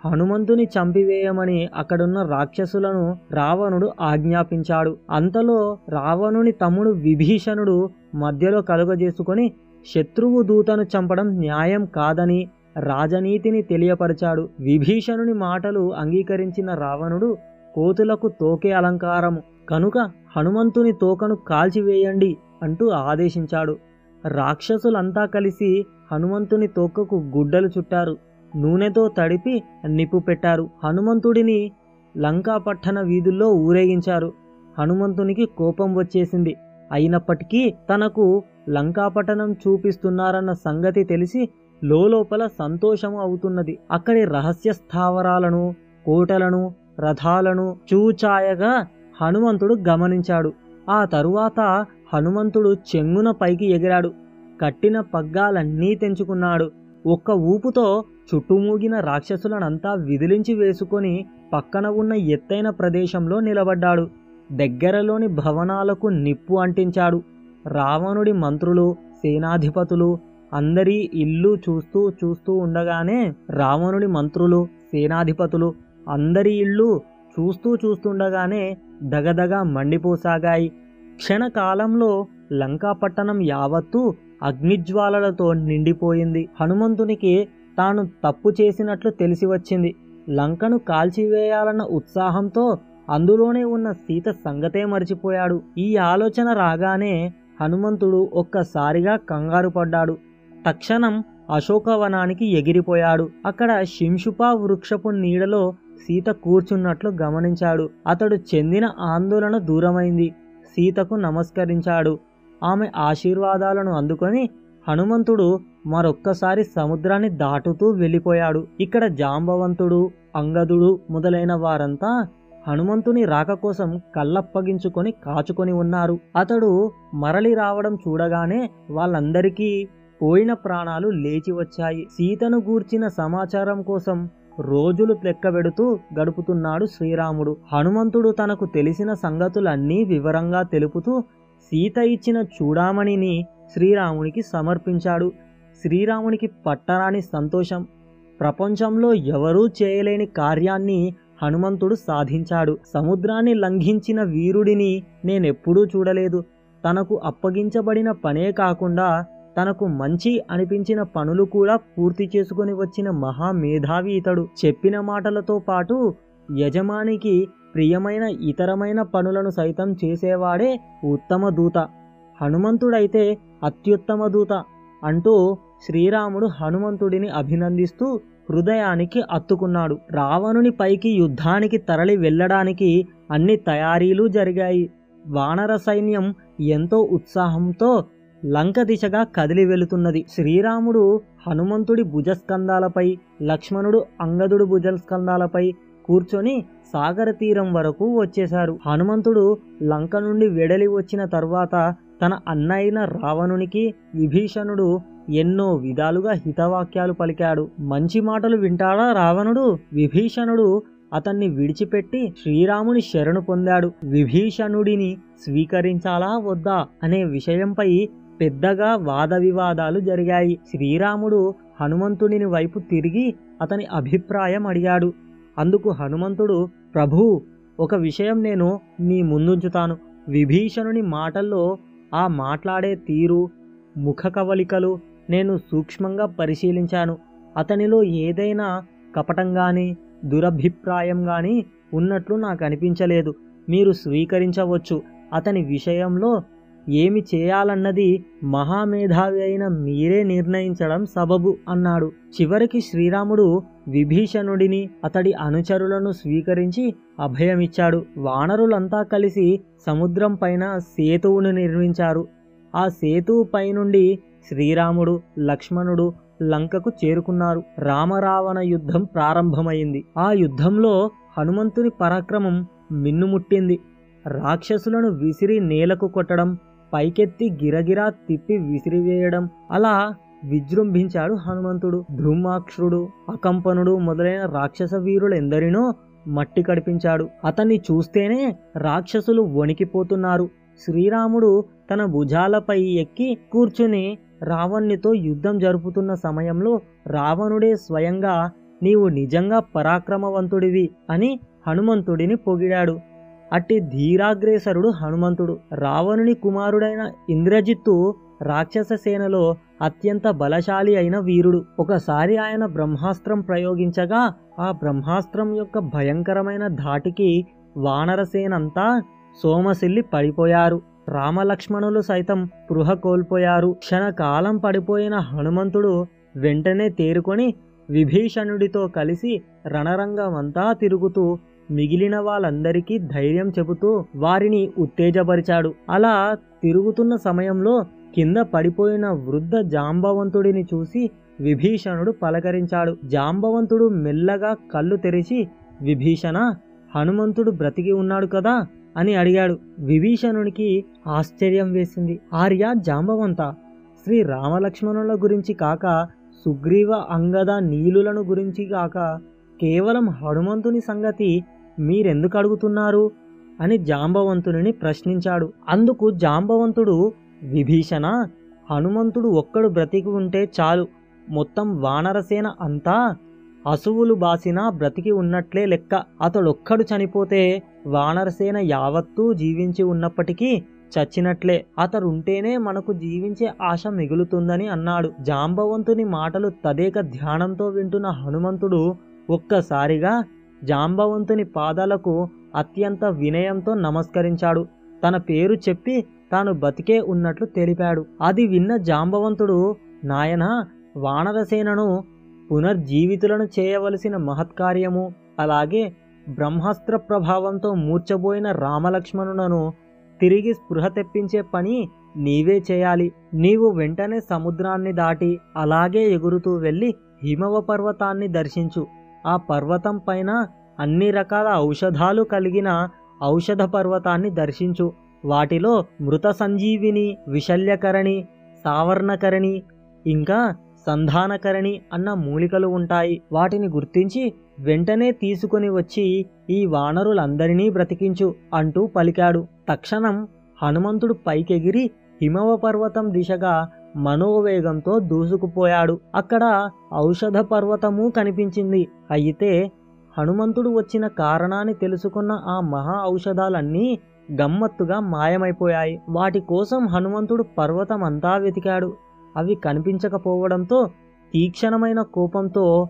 హనుమంతుని 0.04 0.64
చంపివేయమని 0.64 1.68
అక్కడున్న 1.76 2.22
రాక్షసులను 2.22 3.18
రావణుడు 3.32 3.92
ఆజ్ఞాపించాడు. 4.00 4.96
అంతలో 5.10 5.78
రావణుని 5.88 6.52
తమ్ముడు 6.52 6.90
విభీషణుడు 6.90 7.90
మధ్యలో 8.14 8.62
కలుగజేసుకొని 8.62 9.52
శత్రువు 9.94 10.42
దూతను 10.42 10.82
చంపడం 10.82 11.28
న్యాయం 11.28 11.86
కాదని 11.86 12.48
రాజనీతిని 12.78 13.62
తెలియపరిచాడు. 13.62 14.48
విభీషణుని 14.60 15.32
మాటలు 15.32 15.94
అంగీకరించిన 15.94 16.74
రావణుడు 16.74 17.36
కోతులకు 17.74 18.28
తోకే 18.28 18.72
అలంకారము. 18.72 19.42
కనుక 19.68 19.98
హనుమంతుని 20.36 20.92
తోకను 20.92 21.34
కాల్చివేయండి 21.34 22.36
అంటూ 22.62 22.88
ఆదేశించాడు. 22.88 23.76
రాక్షసులంతా 24.26 25.26
కలిసి 25.26 25.86
హనుమంతుని 26.12 26.66
తోకకు 26.66 27.16
గుడ్డలు 27.36 27.66
చుట్టారు. 27.66 28.16
నూనెతో 28.56 29.08
తడిపి 29.18 29.62
నిప్పు 29.86 30.18
పెట్టారు. 30.18 30.70
హనుమంతుడిని 30.84 31.72
లంకాపట్టణ 32.18 33.00
వీధుల్లో 33.00 33.52
ఊరేగించారు. 33.52 34.32
హనుమంతునికి 34.78 35.48
కోపం 35.56 35.94
వచ్చేసింది. 35.94 36.56
అయినప్పటికీ 36.92 37.74
తనకు 37.90 38.42
లంకాపట్టణం 38.68 39.52
చూపిస్తున్నారన్న 39.52 40.52
సంగతి 40.52 41.04
తెలిసి 41.04 41.48
లోపల 41.84 42.46
సంతోషం 42.46 43.16
అవుతున్నది. 43.16 43.78
అక్కడి 43.90 44.24
రహస్య 44.24 44.72
స్థావరాలను 44.72 45.74
కోటలను 46.06 46.74
రథాలను 47.00 47.76
చూచాయగా 47.94 48.86
హనుమంతుడు 49.22 49.76
గమనించాడు. 49.88 50.52
ఆ 50.90 51.04
తరువాత 51.04 51.86
హనుమంతుడు 52.14 52.76
చెంగున 52.96 53.30
పైకి 53.30 53.66
ఎగిరాడు. 53.66 54.12
కట్టిన 54.60 55.00
పగ్గాలన్నీ 55.00 55.94
తెంచుకున్నాడు. 55.94 56.70
ఒక్క 57.06 57.30
ఊపుతో 57.30 58.04
చుట్టుమూగిన 58.34 59.00
రాక్షసులనంతా 59.00 59.94
విదిలించి 59.94 60.54
వేసుకొని 60.54 61.26
పక్కన 61.52 61.86
ఉన్న 61.86 62.12
ఎత్తైన 62.12 62.70
ప్రదేశంలో 62.70 63.40
నిలబడ్డాడు. 63.40 64.08
దగ్గరలోని 64.52 65.26
భవనాలకు 65.26 66.06
నిప్పు 66.08 66.54
అంటించాడు. 66.54 67.22
రావణుడి 67.66 68.32
మంత్రులు 68.32 68.96
సేనాధిపతులు 69.22 70.18
అందరి 70.52 71.10
ఇల్లు 71.14 71.56
చూస్తూ 71.68 72.10
చూస్తూ 72.10 72.56
ఉండగానే 72.56 73.34
రావణుడి 73.50 74.06
మంత్రులు 74.06 74.68
సేనాధిపతులు 74.92 75.74
అందరి 76.08 76.52
ఇళ్ళు 76.54 77.00
చూస్తూ 77.40 77.76
చూస్తుండగానే 77.76 78.76
దగదగ 79.02 79.62
మండిపోసాగాయి. 79.62 80.68
క్షణకాలంలో 81.16 82.26
లంకాపట్టణం 82.52 83.42
యావత్తూ 83.42 84.14
అగ్నిజ్వాలలతో 84.42 85.52
నిండిపోయింది. 85.52 86.48
హనుమంతునికి 86.60 87.48
తాను 87.78 88.10
తప్పు 88.24 88.48
చేసినట్లు 88.60 89.10
తెలిసి 89.10 89.46
వచ్చింది 89.46 89.94
లంకను 90.30 90.78
కాల్చివేయాలన్న 90.78 91.82
ఉత్సాహంతో 91.82 92.78
అందులోనే 93.10 93.64
ఉన్న 93.64 93.92
సీత 93.92 94.30
సంగతే 94.30 94.84
మర్చిపోయాడు. 94.84 95.62
ఈ 95.78 95.96
ఆలోచన 95.96 96.52
రాగానే 96.52 97.32
హనుమంతుడు 97.60 98.30
ఒక్కసారిగా 98.32 99.16
కంగారు 99.16 99.68
పడ్డాడు. 99.68 100.18
తక్షణం 100.66 101.24
అశోకవనానికి 101.54 102.46
ఎగిరిపోయాడు. 102.46 103.28
అక్కడ 103.46 103.82
శింషుపా 103.82 104.52
వృక్షపు 104.52 105.08
నీడలో 105.08 105.72
సీత 106.06 106.26
కూర్చున్నట్లు 106.26 107.10
గమనించాడు. 107.10 107.90
అతడు 108.06 108.36
చెందిన 108.36 108.90
ఆందోళన 108.98 109.58
దూరమైంది. 109.58 110.34
సీతకు 110.76 111.14
నమస్కరించాడు. 111.14 112.18
ఆమె 112.64 112.90
ఆశీర్వాదాలను 112.96 113.92
అందుకొని 113.92 114.50
హనుమంతుడు 114.88 115.58
మరొక్కసారి 115.86 116.64
సముద్రాన్ని 116.64 117.28
దాటుతూ 117.28 117.90
వెళ్ళిపోయాడు. 117.90 118.66
ఇక్కడ 118.80 119.06
జాంబవంతుడు 119.06 120.10
అంగదుడు 120.36 121.00
మొదలైన 121.10 121.54
వారంతా 121.54 122.26
హనుమంతుని 122.68 123.24
రాక 123.24 123.52
కోసం 123.52 124.00
కళ్ళప్పగించుకొని 124.16 125.10
కాచుకొని 125.10 125.72
ఉన్నారు. 125.72 126.18
అతడు 126.36 126.92
మరలి 127.14 127.54
రావడం 127.54 127.94
చూడగానే 127.94 128.70
వాళ్ళందరికీ 128.90 129.88
పోయిన 130.22 130.52
ప్రాణాలు 130.52 131.08
లేచి 131.08 131.52
వచ్చాయి. 131.52 132.06
సీతను 132.10 132.58
గూర్చిన 132.58 133.08
సమాచారం 133.08 133.82
కోసం 133.82 134.28
రోజులు 134.60 135.16
లెక్కబెడుతూ 135.24 135.98
గడుపుతున్నాడు 136.20 136.86
శ్రీరాముడు. 136.86 137.56
హనుమంతుడు 137.72 138.30
తనకు 138.30 138.66
తెలిసిన 138.66 139.14
సంగతులన్నీ 139.14 140.04
వివరంగా 140.04 140.62
తెలుపుతూ 140.62 141.20
సీత 141.62 141.98
ఇచ్చిన 141.98 142.44
చూడామణిని 142.56 143.46
శ్రీరామునికి 143.72 144.42
సమర్పించాడు. 144.42 145.32
శ్రీరామునికి 145.82 146.46
పట్టరాని 146.66 147.20
సంతోషం. 147.20 147.86
ప్రపంచంలో 148.40 149.14
ఎవరూ 149.14 149.68
చేయలేని 149.82 150.26
కార్యాన్ని 150.26 151.14
హనుమంతుడు 151.42 151.94
సాధించాడు. 151.94 152.78
సముద్రాన్ని 152.94 153.54
లంఘించిన 153.54 154.22
వీరుడిని 154.22 155.02
నేనెప్పుడూ 155.24 155.84
చూడలేదు. 155.84 156.44
తనకు 156.84 157.20
అప్పగించబడిన 157.24 158.10
పనే 158.10 158.52
కాకుండా 158.52 159.24
తనకు 159.56 159.86
మంచి 159.86 160.32
అనిపించిన 160.50 161.02
పనులు 161.02 161.44
కూడా 161.44 161.76
పూర్తి 161.76 162.30
చేసుకుని 162.36 162.72
వచ్చిన 162.72 163.10
మహామేధావి 163.10 164.12
ఇతడు. 164.12 164.46
చెప్పిన 164.64 165.00
మాటలతో 165.00 165.58
పాటు 165.58 166.14
యజమానికి 166.56 167.48
ప్రియమైన 167.74 168.22
ఇతరమైన 168.22 169.02
పనులను 169.02 169.50
సైతం 169.50 169.96
చేసేవాడే 170.04 170.80
ఉత్తమ 171.04 171.48
దూత. 171.48 171.78
హనుమంతుడైతే 172.42 173.38
అత్యుత్తమ 173.64 174.26
దూత 174.26 174.52
అంటూ 175.04 175.56
శ్రీరాముడు 175.86 176.46
హనుమంతుడిని 176.46 177.28
అభినందిస్తూ 177.28 178.20
హృదయానికి 178.50 179.22
అత్తుకున్నాడు. 179.30 179.98
రావణుని 180.10 180.70
పైకి 180.70 181.10
యుద్ధానికి 181.10 181.78
తరలి 181.78 182.16
వెళ్ళడానికి 182.16 183.06
అన్ని 183.30 183.56
తయారీలు 183.56 184.28
జరిగాయి. 184.28 184.90
వానర 185.26 185.76
సైన్యం 185.76 186.34
ఎంతో 186.60 186.98
ఉత్సాహంతో 187.00 188.04
లంక 188.46 188.82
దిశగా 188.82 189.22
కదిలి 189.24 189.64
వెళుతున్నది. 189.64 190.24
శ్రీరాముడు 190.34 191.20
హనుమంతుడి 191.46 192.02
భుజస్కంధాలపై 192.02 193.16
లక్ష్మణుడు 193.42 194.04
అంగదుడు 194.20 194.64
భుజస్కంధాలపై 194.64 195.72
కూర్చొని 196.04 196.64
సాగర 196.92 197.30
తీరం 197.30 197.72
వరకు 197.72 198.20
వచ్చేశారు. 198.20 198.78
హనుమంతుడు 198.86 199.58
లంక 199.82 200.16
నుండి 200.16 200.48
వెడలి 200.48 200.86
వచ్చిన 200.86 201.24
తర్వాత 201.24 201.94
తన 202.22 202.38
అన్నయ్యన 202.48 203.04
రావణునికి 203.04 203.94
విభీషణుడు 204.14 205.00
ఎన్నో 205.28 205.74
విధాలుగా 205.74 206.32
హితవాక్యాలు 206.32 207.12
పలికాడు. 207.12 207.68
మంచి 207.80 208.20
మాటలు 208.20 208.56
వింటాడా 208.56 209.12
రావణుడు? 209.12 209.78
విభీషణుడు 209.92 210.82
అతన్ని 211.12 211.48
విడిచిపెట్టి 211.48 212.34
శ్రీరాముని 212.42 213.00
శరణు 213.00 213.40
పొందాడు. 213.40 213.92
విభీషణుడిని 214.04 215.16
స్వీకరించాలా 215.44 216.38
వద్దా 216.38 216.86
అనే 217.02 217.24
విషయంపై 217.24 218.08
పెద్దగా 218.40 218.96
వాద 218.96 219.34
వివాదాలు 219.34 220.00
జరిగాయి. 220.00 220.58
శ్రీరాముడు 220.70 221.54
హనుమంతుడిని 221.80 222.44
వైపు 222.44 222.78
తిరిగి 222.78 223.34
అతని 223.62 223.84
అభిప్రాయం 223.84 224.66
అడిగాడు. 224.66 225.12
అందుకు 225.58 225.90
హనుమంతుడు 225.90 226.68
ప్రభు 226.94 227.42
ఒక 227.80 227.94
విషయం 227.94 228.42
నేను 228.42 228.80
మీ 229.00 229.22
ముందుంచుతాను. 229.22 229.96
విభీషణుని 230.28 231.02
మాటల్లో 231.02 231.78
ఆ 232.14 232.26
మాట్లాడే 232.26 232.94
తీరు 232.94 233.50
ముఖ 233.96 234.26
కవలికలు 234.26 234.98
నేను 235.30 235.56
సూక్ష్మంగా 235.56 236.26
పరిశీలించాను. 236.26 237.18
అతనిలో 237.56 238.02
ఏదైనా 238.02 238.82
కపటం 239.16 239.54
కానీ 239.54 239.96
దురభిప్రాయం 240.24 241.24
కానీ 241.24 241.66
ఉన్నట్లు 241.94 242.36
నాకు 242.36 242.64
అనిపించలేదు 242.64 243.34
మీరు 243.68 243.92
స్వీకరించవచ్చు. 243.92 245.02
అతని 245.32 245.64
విషయంలో 245.64 246.42
ఏమి 246.88 247.24
చేయాలన్నది 247.34 248.24
మహామేధావి 248.44 249.42
అయిన 249.42 249.68
మీరే 249.68 250.22
నిర్ణయించడం 250.22 251.06
సబబు 251.06 251.56
అన్నాడు. 251.68 252.12
చివరికి 252.40 252.80
శ్రీరాముడు 252.80 253.62
విభీషణుడిని 253.88 254.90
అతడి 255.04 255.32
అనుచరులను 255.32 256.12
స్వీకరించి 256.12 256.94
అభయమిచ్చాడు. 257.20 258.04
వానరులంతా 258.16 259.02
కలిసి 259.02 259.60
సముద్రం 259.86 260.34
పైన 260.34 260.78
సేతువును 260.78 261.50
నిర్మించారు. 261.50 262.26
ఆ 262.74 262.88
సేతువు 262.88 263.42
పైనుండి 263.42 264.18
శ్రీరాముడు 264.48 265.20
లక్ష్మణుడు 265.38 266.12
లంకకు 266.42 266.90
చేరుకున్నారు. 267.04 267.62
రామరావణ 267.78 268.58
యుద్ధం 268.58 269.04
ప్రారంభమైంది. 269.04 270.04
ఆ 270.18 270.32
యుద్ధంలో 270.32 271.10
హనుమంతుని 271.38 271.90
పరాక్రమం 272.00 272.66
మిన్నుముట్టింది. 272.92 273.78
రాక్షసులను 274.26 275.10
విసిరి 275.10 275.60
నేలకు 275.60 276.08
కొట్టడం 276.08 276.58
పైకెత్తి 276.94 277.50
గిరగిరా 277.50 278.08
తిప్పి 278.08 278.56
విసిరివేయడం 278.56 279.48
అలా 279.70 280.14
విజృంభించాడు 280.44 281.34
హనుమంతుడు. 281.34 282.04
ధృమాక్షుడు 282.14 283.08
అకంపనుడు 283.28 283.98
మొదలైన 283.98 284.46
రాక్షస 284.46 284.94
వీరులెందరినో 284.94 285.94
మట్టి 286.28 286.62
కడిపించాడు. 286.62 287.28
అతన్ని 287.44 287.76
చూస్తేనే 287.76 288.56
రాక్షసులు 288.76 289.42
వణికిపోతున్నారు. 289.42 290.48
శ్రీరాముడు 290.84 291.64
తన 291.90 292.04
భుజాలపై 292.04 292.82
ఎక్కి 292.82 293.38
కూర్చుని 293.52 294.18
రావణ్ణితో 294.42 295.14
యుద్ధం 295.14 295.58
జరుపుతున్న 295.58 296.14
సమయంలో 296.14 296.80
రావణుడే 297.06 297.76
స్వయంగా 297.76 298.50
నీవు 298.82 299.08
నిజంగా 299.08 299.58
పరాక్రమవంతుడివి 299.58 300.90
అని 301.10 301.40
హనుమంతుడిని 301.68 302.34
పొగిడాడు. 302.34 302.98
అట్టి 303.52 303.80
ధీరాగ్రేసరుడు 303.80 304.88
హనుమంతుడు. 304.88 305.58
రావణుని 305.72 306.34
కుమారుడైన 306.34 307.12
ఇంద్రజిత్తు 307.30 308.14
రాక్షస 308.42 308.92
సేనలో 308.94 309.56
అత్యంత 309.82 310.30
బలశాలి 310.30 310.96
అయిన 310.96 311.18
వీరుడు. 311.18 311.64
ఒకసారి 311.78 312.36
ఆయన 312.36 312.66
బ్రహ్మాస్త్రం 312.66 313.40
ప్రయోగించగా 313.40 314.32
ఆ 314.58 314.70
బ్రహ్మాస్త్రం 314.70 315.54
యొక్క 315.54 315.78
భయంకరమైన 315.78 316.66
ధాటికి 316.66 317.46
వానరసేనంతా 317.76 319.02
సోమశిల్లి 319.42 320.02
పడిపోయారు. 320.02 320.97
రామలక్ష్మణులు 321.08 322.00
సైతం 322.00 322.46
స్పృహ 322.46 322.92
కోల్పోయారు. 322.92 323.72
క్షణకాలం 323.78 324.56
పడిపోయిన 324.56 325.14
హనుమంతుడు 325.14 326.06
వెంటనే 326.36 326.88
తేరుకొని 326.88 327.54
విభీషణుడితో 327.90 328.88
కలిసి 328.88 329.42
రణరంగమంతా 329.66 330.72
తిరుగుతూ 330.72 331.38
మిగిలిన 331.70 332.18
వాళ్ళందరికీ 332.18 332.98
ధైర్యం 332.98 333.48
చెబుతూ 333.48 334.04
వారిని 334.16 334.70
ఉత్తేజపరిచాడు. 334.78 335.74
అలా 335.90 336.36
తిరుగుతున్న 336.62 337.16
సమయంలో 337.16 337.84
కింద 338.14 338.36
పడిపోయిన 338.36 339.08
వృద్ధ 339.08 339.52
జాంబవంతుడిని 339.60 340.66
చూసి 340.74 341.10
విభీషణుడు 341.40 342.12
పలకరించాడు. 342.12 342.96
జాంబవంతుడు 343.04 343.88
మెల్లగా 343.88 344.56
కళ్ళు 344.74 344.96
తెరిచి 344.96 345.48
విభీషణ 345.82 346.54
హనుమంతుడు 346.96 347.50
బ్రతికి 347.50 347.92
ఉన్నాడు 347.92 348.26
కదా? 348.26 348.66
అని 348.98 349.14
అడిగాడు. 349.14 349.58
విభీషణునికి 349.78 350.84
ఆశ్చర్యం 351.06 351.72
వేసింది. 351.72 352.20
ఆర్య 352.34 352.72
జాంబవంత 352.76 353.54
శ్రీ 354.04 354.22
రామలక్ష్మణుల 354.22 355.14
గురించి 355.14 355.52
కాక 355.52 356.06
సుగ్రీవ 356.44 356.92
అంగద 356.92 357.50
నీలులను 357.50 358.20
గురించి 358.20 358.64
కాక 358.64 359.20
కేవలం 359.60 360.08
హనుమంతుని 360.08 360.80
సంగతి 360.80 361.44
మీరెందుకు 361.78 362.38
అడుగుతున్నారు? 362.38 363.10
అని 363.60 363.78
జాంబవంతుని 363.78 364.72
ప్రశ్నించాడు. 364.72 365.52
అందుకు 365.68 366.10
జాంబవంతుడు 366.10 367.12
విభీషణ 367.42 368.26
హనుమంతుడు 368.70 369.28
ఒక్కడు 369.28 369.68
బ్రతికి 369.68 370.08
ఉంటే 370.08 370.48
చాలు. 370.60 370.86
మొత్తం 371.30 371.80
వానరసేన 371.80 372.52
అంతా 372.60 373.16
అసువులు 373.66 374.14
బాసినా 374.14 374.70
బ్రతికి 374.70 375.10
ఉన్నట్లే 375.10 375.66
లెక్క. 375.66 376.02
అతడొక్కడు 376.22 376.82
చనిపోతే 376.82 377.62
వానరసేన 377.86 378.56
యావత్తూ 378.56 379.32
జీవించి 379.32 379.82
ఉన్నప్పటికీ 379.82 380.62
చచ్చినట్లే. 380.98 381.64
అతడుంటేనే 381.78 382.56
మనకు 382.56 382.92
జీవించే 382.92 383.52
ఆశ 383.62 383.86
మిగులుతుందని 383.86 384.68
అన్నాడు. 384.68 385.12
జాంబవంతుని 385.20 386.04
మాటలు 386.04 386.52
తదేక 386.64 387.00
ధ్యానంతో 387.00 387.66
వింటున్న 387.68 388.06
హనుమంతుడు 388.06 388.94
ఒక్కసారిగా 389.30 390.24
జాంబవంతుని 390.64 391.44
పాదాలకు 391.44 392.28
అత్యంత 392.54 393.04
వినయంతో 393.04 393.74
నమస్కరించాడు. 393.74 394.66
తన 395.08 395.16
పేరు 395.16 395.54
చెప్పి 395.54 396.04
తాను 396.32 396.52
బతికే 396.52 397.00
ఉన్నట్లు 397.00 397.46
తెలిపాడు. 397.46 398.04
అది 398.22 398.46
విన్న 398.46 398.76
జాంబవంతుడు 398.76 399.76
నాయన 400.04 400.64
వానరసేనను 400.96 402.04
పునర్జీవితులను 402.50 403.48
చేయవలసిన 403.58 404.16
మహత్కార్యము 404.16 405.14
అలాగే 405.38 405.92
బ్రహ్మాస్త్ర 406.28 406.96
ప్రభావంతో 406.96 407.74
మూర్చబోయిన 407.74 408.52
రామలక్ష్మణులను 408.52 409.72
తిరిగి 410.20 410.54
స్పృహ 410.54 410.88
తెప్పించే 410.88 411.42
పని 411.42 411.88
నీవే 412.16 412.62
చేయాలి. 412.70 413.12
నీవు 413.34 413.70
వెంటనే 413.70 414.20
సముద్రాన్ని 414.20 414.92
దాటి 414.92 415.40
అలాగే 415.56 416.02
ఎగురుతూ 416.12 416.54
వెళ్ళి 416.54 416.94
హిమవ 417.22 417.60
పర్వతాన్ని 417.60 418.28
దర్శించు. 418.28 418.86
ఆ 419.26 419.36
పర్వతం 419.36 420.00
పైన 420.08 420.46
అన్ని 420.80 421.10
రకాల 421.10 421.54
ఔషధాలు 421.54 422.22
కలిగిన 422.22 422.88
ఔషధ 423.24 423.62
పర్వతాన్ని 423.62 424.30
దర్శించు. 424.30 424.92
వాటిలో 425.24 425.84
మృత 426.00 426.26
సంజీవిని 426.30 427.18
విశల్యకరణి 427.28 428.28
సావర్ణకరణి 428.64 429.62
ఇంకా 430.06 430.54
సంధానకరణి 430.88 431.80
అన్న 431.92 432.14
మూలికలు 432.14 432.68
ఉంటాయి. 432.68 433.22
వాటిని 433.32 433.68
గుర్తించి 433.68 434.32
వెంటనే 434.60 435.10
తీసుకొని 435.10 435.68
వచ్చి 435.70 436.26
ఈ 436.50 436.66
వానరులందరినీ 436.66 437.70
బ్రతికించు 437.70 438.34
అంటూ 438.54 438.86
పలికాడు. 438.86 439.46
తక్షణం 439.68 440.28
హనుమంతుడు 440.62 441.14
పైకెగిరి 441.26 441.90
హిమవ 442.22 442.56
పర్వతం 442.56 443.12
దిశగా 443.12 443.68
మనోవేగంతో 443.96 444.98
దూసుకుపోయాడు. 444.98 446.00
అక్కడ 446.14 446.70
ఔషధ 446.94 447.38
పర్వతము 447.38 448.12
కనిపించింది. 448.16 448.88
అయితే 449.10 449.50
హనుమంతుడు 450.18 450.70
వచ్చిన 450.70 451.06
కారణాన్ని 451.06 451.74
తెలుసుకున్న 451.74 452.32
ఆ 452.32 452.60
మహా 452.60 452.96
ఔషధాలన్నీ 453.06 453.98
గమ్మత్తుగా 454.40 455.00
మాయమైపోయాయి. 455.00 456.00
వాటి 456.08 456.40
కోసం 456.40 456.86
హనుమంతుడు 456.86 457.44
పర్వతమంతా 457.58 458.36
వెతికాడు. 458.36 458.92
అవి 459.36 459.54
కనిపించకపోవడంతో 459.54 460.90
తీక్షణమైన 461.34 462.02
కోపంతో 462.02 462.88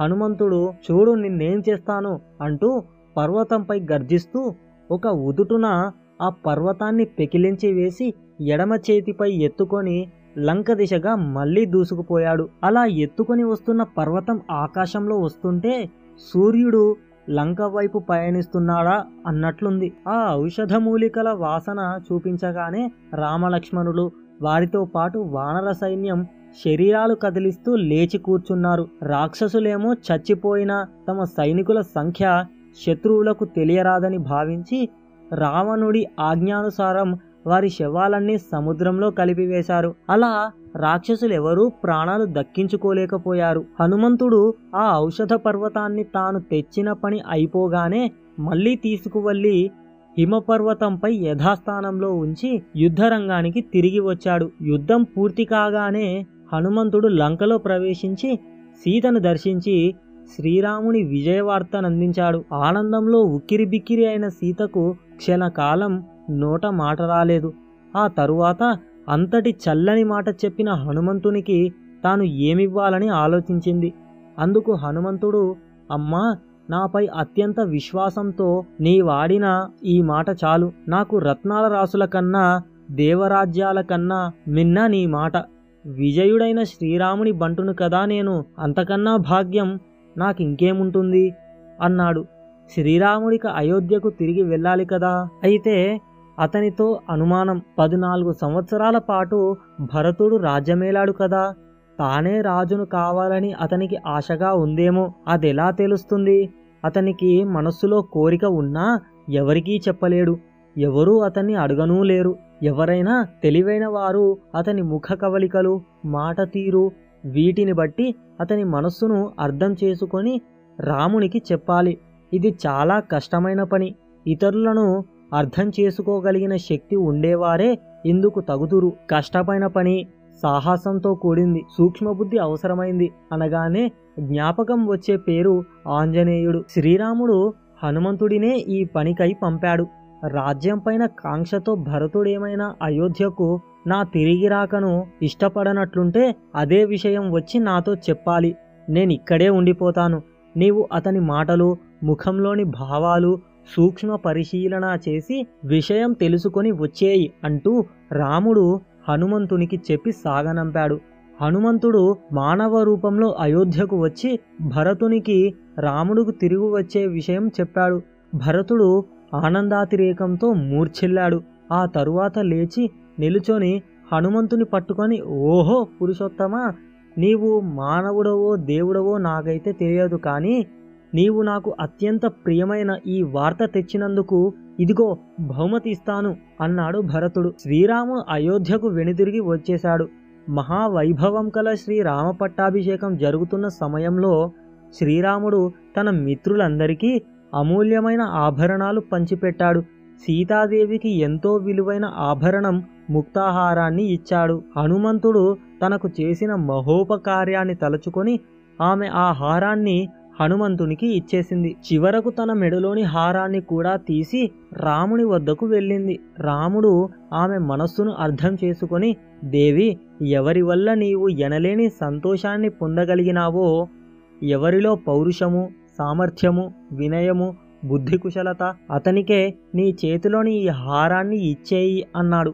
హనుమంతుడు 0.00 0.72
చూడు 0.86 1.14
నిన్నేం 1.14 1.62
చేస్తాను 1.68 2.20
అంటూ 2.40 2.82
పర్వతంపై 3.16 3.80
గర్జిస్తూ 3.92 4.54
ఒక 4.90 5.06
ఉదుటున 5.06 5.92
ఆ 6.20 6.28
పర్వతాన్ని 6.28 7.04
పెకిలించి 7.04 7.72
వేసి 7.72 8.14
ఎడమ 8.40 8.74
చేతిపై 8.74 9.30
ఎత్తుకొని 9.30 10.12
లంక 10.38 10.72
దిశగా 10.72 11.14
మళ్ళీ 11.14 11.66
దూసుకుపోయాడు. 11.66 12.48
అలా 12.64 12.84
ఎత్తుకొని 12.84 13.44
వస్తున్న 13.44 13.82
పర్వతం 13.82 14.40
ఆకాశంలో 14.50 15.18
వస్తుంటే 15.18 15.90
సూర్యుడు 16.32 16.96
లంక 17.30 17.62
వైపు 17.62 17.98
పయనిస్తున్నాడా 17.98 19.04
అన్నట్లుంది. 19.26 19.92
ఆ 20.08 20.34
ఔషధ 20.34 20.74
మూలికల 20.74 21.28
వాసన 21.32 22.00
చూపించగానే 22.06 22.92
రామలక్ష్మణులు 23.14 24.12
వారితో 24.42 24.84
పాటు 24.84 25.18
వానర 25.18 25.72
సైన్యం 25.72 26.26
శరీరాలు 26.64 27.14
కదిలిస్తూ 27.14 27.76
లేచి 27.76 28.18
కూర్చున్నారు. 28.18 28.88
రాక్షసులేమో 29.02 29.92
చచ్చిపోయిన 29.92 30.86
తమ 31.08 31.24
సైనికుల 31.24 31.80
సంఖ్య 31.80 32.44
శత్రువులకు 32.86 33.44
తెలియరాదని 33.44 34.18
భావించి 34.18 34.88
రావణుడి 35.34 36.06
ఆజ్ఞానుసారం 36.20 37.18
వారి 37.46 37.68
శవాలన్నీ 37.68 38.38
సముద్రంలో 38.38 39.10
కలిపివేశారు. 39.10 39.94
అలా 40.10 40.50
రాక్షసులెవరూ 40.76 41.68
ప్రాణాలు 41.68 42.24
దక్కించుకోలేకపోయారు. 42.24 43.64
హనుమంతుడు 43.80 44.54
ఆ 44.74 44.98
ఔషధ 44.98 45.32
పర్వతాన్ని 45.32 46.04
తాను 46.04 46.40
తెచ్చిన 46.40 46.92
పని 46.92 47.20
అయిపోగానే 47.28 48.12
మళ్ళీ 48.38 48.74
తీసుకువెళ్ళి 48.74 49.70
హిమపర్వతంపై 50.16 51.14
యథాస్థానంలో 51.14 52.12
ఉంచి 52.14 52.62
యుద్ధరంగానికి 52.76 53.60
తిరిగి 53.60 54.00
వచ్చాడు. 54.00 54.50
యుద్ధం 54.62 55.02
పూర్తి 55.02 55.44
కాగానే 55.44 56.26
హనుమంతుడు 56.52 57.08
లంకలో 57.08 57.58
ప్రవేశించి 57.58 58.30
సీతను 58.84 59.18
దర్శించి 59.18 59.94
శ్రీరాముని 60.36 61.02
విజయవార్తనందించాడు 61.02 62.44
ఆనందంలో 62.52 63.18
ఉక్కిరిబిక్కిరి 63.18 64.06
అయిన 64.06 64.28
సీతకు 64.28 64.96
క్షణకాలం 65.16 66.04
నోట 66.30 66.66
మాట 66.66 67.02
రాలేదు. 67.02 67.52
ఆ 67.96 68.06
తరువాత 68.08 68.62
అంతటి 69.08 69.54
చల్లని 69.64 70.04
మాట 70.04 70.28
చెప్పిన 70.28 70.70
హనుమంతునికి 70.70 71.72
తాను 72.04 72.22
ఏమివ్వాలని 72.22 73.08
ఆలోచించింది. 73.08 73.92
అందుకు 74.38 74.72
హనుమంతుడు 74.72 75.56
అమ్మా 75.92 76.36
నాపై 76.70 77.06
అత్యంత 77.06 77.60
విశ్వాసంతో 77.60 78.64
నీ 78.80 79.00
వాడిన 79.00 79.68
ఈ 79.84 80.02
మాట 80.02 80.30
చాలు. 80.30 80.72
నాకు 80.88 81.18
రత్నాల 81.18 81.72
రాసుల 81.72 82.04
కన్నా 82.04 82.62
దేవరాజ్యాల 82.90 83.80
కన్నా 83.80 84.32
మిన్న 84.48 84.86
నీ 84.86 85.06
మాట. 85.06 85.36
విజయుడైన 85.86 86.62
శ్రీరాముని 86.62 87.32
బంటును 87.32 87.74
కదా 87.74 88.04
నేను. 88.04 88.44
అంతకన్నా 88.58 89.16
భాగ్యం 89.16 89.80
నాకింకేముంటుంది? 90.16 91.34
అన్నాడు. 91.82 92.24
శ్రీరాముడికి 92.74 93.48
అయోధ్యకు 93.48 94.10
తిరిగి 94.10 94.42
వెళ్ళాలి 94.42 94.84
కదా? 94.84 95.28
అయితే 95.42 96.00
అతనితో 96.38 97.00
అనుమానం. 97.10 97.62
పద్నాలుగు 97.78 98.32
సంవత్సరాల 98.32 98.98
పాటు 98.98 99.56
భరతుడు 99.94 100.36
రాజ్యమేలాడు 100.36 101.12
కదా? 101.12 101.54
తానే 101.98 102.40
రాజును 102.40 102.84
కావాలని 102.84 103.52
అతనికి 103.52 103.96
ఆశగా 104.06 104.54
ఉందేమో 104.54 105.12
అదెలా 105.28 105.70
తెలుస్తుంది? 105.70 106.48
అతనికి 106.84 107.44
మనస్సులో 107.44 108.02
కోరిక 108.02 108.44
ఉన్నా 108.44 109.00
ఎవరికీ 109.28 109.80
చెప్పలేడు. 109.88 110.38
ఎవరూ 110.78 111.18
అతన్ని 111.18 111.54
అడగనూ 111.54 112.02
లేరు. 112.02 112.36
ఎవరైనా 112.62 113.26
తెలివైన 113.42 113.86
వారు 113.86 114.38
అతని 114.54 114.82
ముఖ 114.82 115.12
కవలికలు 115.12 115.80
మాట 116.04 116.40
తీరు 116.40 116.90
వీటిని 117.24 117.72
బట్టి 117.72 118.14
అతని 118.40 118.64
మనస్సును 118.64 119.30
అర్థం 119.40 119.76
చేసుకొని 119.84 120.40
రామునికి 120.80 121.42
చెప్పాలి. 121.52 121.98
ఇది 122.32 122.56
చాలా 122.66 123.00
కష్టమైన 123.00 123.62
పని. 123.62 123.94
ఇతరులను 124.26 125.04
అర్థం 125.34 125.72
చేసుకోగలిగిన 125.80 126.56
శక్తి 126.56 126.96
ఉండేవారే 126.96 127.78
ఇందుకు 128.06 128.40
తగుదురు. 128.40 128.92
కష్టమైన 129.10 129.66
పని 129.66 130.06
సాహసంతో 130.42 131.14
కూడింది. 131.14 131.64
సూక్ష్మబుద్ధి 131.78 132.38
అవసరమైంది 132.38 133.10
అనగానే 133.32 133.92
జ్ఞాపకం 134.20 134.86
వచ్చే 134.86 135.16
పేరు 135.16 135.64
ఆంజనేయుడు. 135.88 136.64
శ్రీరాముడు 136.70 137.52
హనుమంతుడినే 137.84 138.56
ఈ 138.56 138.84
పనికై 138.84 139.34
పంపాడు. 139.42 139.86
రాజ్యం 140.26 140.78
పైన 140.78 141.06
కాంక్షతో 141.06 141.74
భరతుడేమైనా 141.74 142.74
అయోధ్యకు 142.82 143.60
నా 143.86 144.02
తిరిగి 144.02 144.48
రాకను 144.48 145.06
ఇష్టపడనట్లుంటే 145.22 146.34
అదే 146.54 146.84
విషయం 146.84 147.32
వచ్చి 147.32 147.58
నాతో 147.60 147.94
చెప్పాలి. 147.94 148.56
నేనిక్కడే 148.88 149.48
ఉండిపోతాను. 149.48 150.22
నీవు 150.56 150.88
అతని 150.92 151.20
మాటలు 151.20 151.76
ముఖంలోని 152.04 152.64
భావాలు 152.64 153.38
సూక్ష్మ 153.76 154.16
పరిశీలన 154.16 154.98
చేసి 155.08 155.46
విషయం 155.64 156.12
తెలుసుకొని 156.12 156.72
వచ్చేయి 156.72 157.32
అంటూ 157.44 157.84
రాముడు 158.12 158.80
హనుమంతునికి 159.08 159.76
చెప్పి 159.88 160.10
సాగనంపాడు. 160.18 160.96
హనుమంతుడు 161.38 162.02
మానవ 162.32 162.82
రూపంలో 162.82 163.28
అయోధ్యకు 163.40 163.96
వచ్చి 164.00 164.30
భరతునికి 164.68 165.38
రాముడుకు 165.78 166.32
తిరిగి 166.40 166.68
వచ్చే 166.72 167.02
విషయం 167.08 167.44
చెప్పాడు. 167.58 167.98
భరతుడు 168.36 168.88
ఆనందాతిరేకంతో 169.38 170.48
మూర్ఛిల్లాడు. 170.66 171.38
ఆ 171.72 171.80
తరువాత 171.96 172.38
లేచి 172.50 172.84
నిలుచొని 173.18 173.72
హనుమంతుని 174.12 174.66
పట్టుకొని 174.66 175.16
ఓహో 175.48 175.78
పురుషోత్తమా! 175.96 176.64
నీవు 177.16 177.48
మానవుడవో 177.78 178.50
దేవుడవో 178.66 179.14
నాకైతే 179.26 179.70
తెలియదు 179.80 180.16
కానీ 180.26 180.54
నీవు 181.14 181.42
నాకు 181.42 181.74
అత్యంత 181.80 182.26
ప్రియమైన 182.26 182.98
ఈ 183.06 183.22
వార్త 183.22 183.64
తెచ్చినందుకు 183.64 184.52
ఇదిగో 184.80 185.18
బహుమతి 185.40 185.90
ఇస్తాను 185.90 186.36
అన్నాడు 186.60 186.98
భరతుడు. 186.98 187.54
శ్రీరాముడు 187.60 188.22
అయోధ్యకు 188.30 188.88
వెనుదిరిగి 188.88 189.40
వచ్చేశాడు. 189.40 190.08
మహావైభవం 190.48 191.48
కల 191.48 191.74
శ్రీరామ 191.74 192.30
పట్టాభిషేకం 192.30 193.16
జరుగుతున్న 193.16 193.68
సమయంలో 193.68 194.52
శ్రీరాముడు 194.94 195.72
తన 195.96 196.10
మిత్రులందరికీ 196.10 197.22
అమూల్యమైన 197.54 198.20
ఆభరణాలు 198.20 199.00
పంచిపెట్టాడు. 199.00 199.80
సీతాదేవికి 200.20 201.18
ఎంతో 201.18 201.54
విలువైన 201.54 202.04
ఆభరణం 202.04 202.84
ముక్తాహారాన్ని 203.10 204.04
ఇచ్చాడు. 204.04 204.62
హనుమంతుడు 204.76 205.56
తనకు 205.86 206.08
చేసిన 206.20 206.54
మహోపకార్యాన్ని 206.54 207.74
తలుచుకొని 207.74 208.40
ఆమె 208.82 209.06
ఆ 209.06 209.32
హారాన్ని 209.32 210.08
హనుమంతునికి 210.40 211.08
ఇచ్చేసింది. 211.16 211.76
చివరకు 211.86 212.30
తన 212.30 212.52
మెడలోని 212.52 213.04
హారాన్ని 213.14 213.60
కూడా 213.60 213.96
తీసి 214.08 214.42
రాముని 214.72 215.24
వద్దకు 215.24 215.66
వెళ్ళింది. 215.66 216.16
రాముడు 216.40 216.92
ఆమె 217.32 217.58
మనస్సును 217.70 218.12
అర్థం 218.12 218.58
చేసుకొని 218.64 219.10
దేవి 219.44 219.88
ఎవరి 220.22 220.62
వల్ల 220.62 220.94
నీవు 220.94 221.28
ఎనలేని 221.28 221.88
సంతోషాన్ని 222.00 222.68
పొందగలిగినావో 222.68 223.88
ఎవరిలో 224.42 224.94
పౌరుషము 225.08 225.62
సామర్థ్యము 225.98 226.64
వినయము 226.92 227.48
బుద్ధి 227.84 228.16
కుశలత 228.18 228.62
అతనికే 228.90 229.40
నీ 229.74 229.96
చేతిలోని 230.04 230.54
ఈ 230.62 230.68
హారాన్ని 230.84 231.38
ఇచ్చేయి 231.50 231.98
అన్నాడు. 232.16 232.52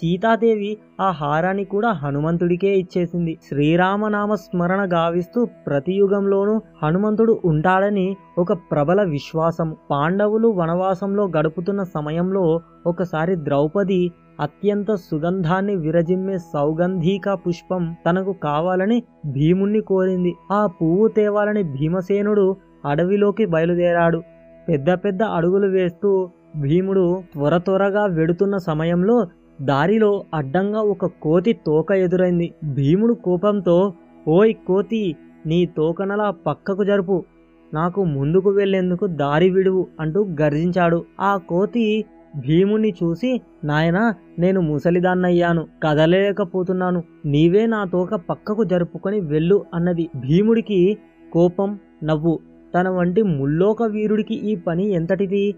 సీతాదేవి 0.00 0.76
ఆ 1.00 1.10
హారాన్ని 1.10 1.64
కూడా 1.64 1.90
హనుమంతుడికే 1.92 2.70
ఇచ్చేసింది. 2.76 3.38
శ్రీరామనామ 3.48 4.34
స్మరణ 4.34 4.88
గావిస్తూ 4.92 5.44
ప్రతి 5.66 5.92
యుగంలోనూ 5.92 6.60
హనుమంతుడు 6.82 7.40
ఉంటాడని 7.44 8.16
ఒక 8.38 8.52
ప్రబల 8.52 9.02
విశ్వాసం. 9.02 9.76
పాండవులు 9.90 10.48
వనవాసంలో 10.48 11.24
గడుపుతున్న 11.38 11.82
సమయంలో 11.82 12.60
ఒకసారి 12.86 13.36
ద్రౌపది 13.36 14.02
అత్యంత 14.40 14.94
సుగంధాన్ని 14.94 15.76
విరజిమ్మే 15.76 16.36
సౌగంధీక 16.52 17.28
పుష్పం 17.32 17.96
తనకు 18.06 18.32
కావాలని 18.32 19.02
భీముణ్ణి 19.26 19.80
కోరింది. 19.80 20.32
ఆ 20.52 20.66
పువ్వు 20.66 21.08
తేవాలని 21.08 21.62
భీమసేనుడు 21.62 22.46
అడవిలోకి 22.84 23.46
బయలుదేరాడు. 23.46 24.22
పెద్ద 24.68 24.90
పెద్ద 25.04 25.22
అడుగులు 25.22 25.66
వేస్తూ 25.66 26.28
భీముడు 26.56 27.04
త్వర 27.32 27.54
త్వరగా 27.58 28.04
వెడుతున్న 28.04 28.56
సమయంలో 28.56 29.16
దారిలో 29.62 30.24
అడ్డంగా 30.34 30.80
ఒక 30.80 31.06
కోతి 31.06 31.52
తోక 31.52 31.92
ఎదురైంది. 31.92 32.54
భీముడు 32.64 33.14
కోపంతో 33.14 33.92
ఓయ్ 34.28 34.54
కోతి 34.66 35.16
నీ 35.46 35.66
తోకనలా 35.66 36.30
పక్కకు 36.30 36.84
జరుపు. 36.84 37.24
నాకు 37.74 38.04
ముందుకు 38.04 38.50
వెళ్ళేందుకు 38.50 39.06
దారి 39.06 39.50
విడువు 39.50 39.86
అంటూ 40.00 40.26
గర్జించాడు. 40.40 41.04
ఆ 41.20 41.36
కోతి 41.36 42.04
భీముని 42.36 42.94
చూసి 43.02 43.40
నాయనా 43.64 44.14
నేను 44.38 44.60
ముసలిదాన్నయ్యాను. 44.60 45.66
కదలేకపోతున్నాను 45.82 47.02
నీవే 47.26 47.66
నా 47.66 47.84
తోక 47.84 48.14
పక్కకు 48.14 48.64
జరుపుకొని 48.64 49.20
వెళ్ళు 49.20 49.64
అన్నది. 49.74 50.08
భీముడికి 50.16 50.98
కోపం 51.32 51.78
నవ్వు 52.04 52.38
తన 52.74 52.88
వంటి 52.88 53.22
ముల్లోక 53.22 53.82
వీరుడికి 53.82 54.34
ఈ 54.34 54.54
పని 54.54 54.90
ఎంతటిది? 54.90 55.54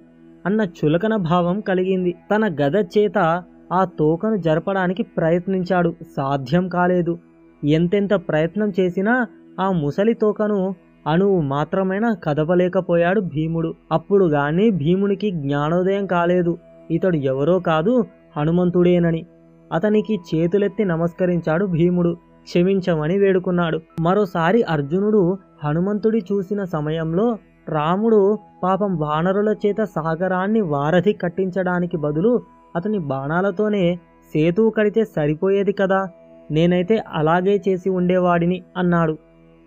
అన్న 0.46 0.66
చులకన 0.78 1.16
భావం 1.16 1.60
కలిగింది. 1.60 2.14
తన 2.30 2.56
గద 2.62 2.74
చేత 2.98 3.42
ఆ 3.74 3.84
తోకను 3.84 4.36
జరపడానికి 4.36 5.02
ప్రయత్నించాడు. 5.02 5.94
సాధ్యం 6.16 6.68
కాలేదు. 6.68 7.18
ఎంతెంత 7.64 8.14
ప్రయత్నం 8.14 8.72
చేసినా 8.80 9.26
ఆ 9.60 9.70
ముసలి 9.70 10.14
తోకను 10.14 10.74
అణువు 11.06 11.40
మాత్రమైనా 11.40 12.14
కదపలేకపోయాడు 12.14 13.20
భీముడు. 13.20 13.74
అప్పుడు 13.92 14.24
గాని 14.24 14.70
భీమునికి 14.70 15.30
జ్ఞానోదయం 15.30 16.06
కాలేదు. 16.06 16.58
ఇతడు 16.90 17.16
ఎవరో 17.16 17.58
కాదు 17.58 18.04
హనుమంతుడేనని. 18.36 19.26
అతనికి 19.72 20.20
చేతులెత్తి 20.34 20.84
నమస్కరించాడు 20.84 21.66
భీముడు. 21.66 22.16
క్షమించమని 22.42 23.18
వేడుకున్నాడు. 23.18 23.80
మరోసారి 24.00 24.62
అర్జునుడు 24.62 25.38
హనుమంతుడి 25.64 26.18
చూసిన 26.32 26.64
సమయంలో 26.64 27.38
రాముడు 27.68 28.38
పాపం 28.62 28.96
వానరుల 28.96 29.54
చేత 29.66 29.84
సాగరాన్ని 29.84 30.60
వారధి 30.60 31.12
కట్టించడానికి 31.12 31.96
బదులు 31.96 32.42
అతని 32.76 32.98
బాణాలతోనే 32.98 33.96
సేతువు 34.32 34.70
కడితే 34.70 35.04
సరిపోయేది 35.04 35.72
కదా? 35.72 36.08
నేనైతే 36.50 37.02
అలాగే 37.12 37.62
చేసి 37.68 37.90
ఉండేవాడిని 37.90 38.62
అన్నాడు. 38.76 39.18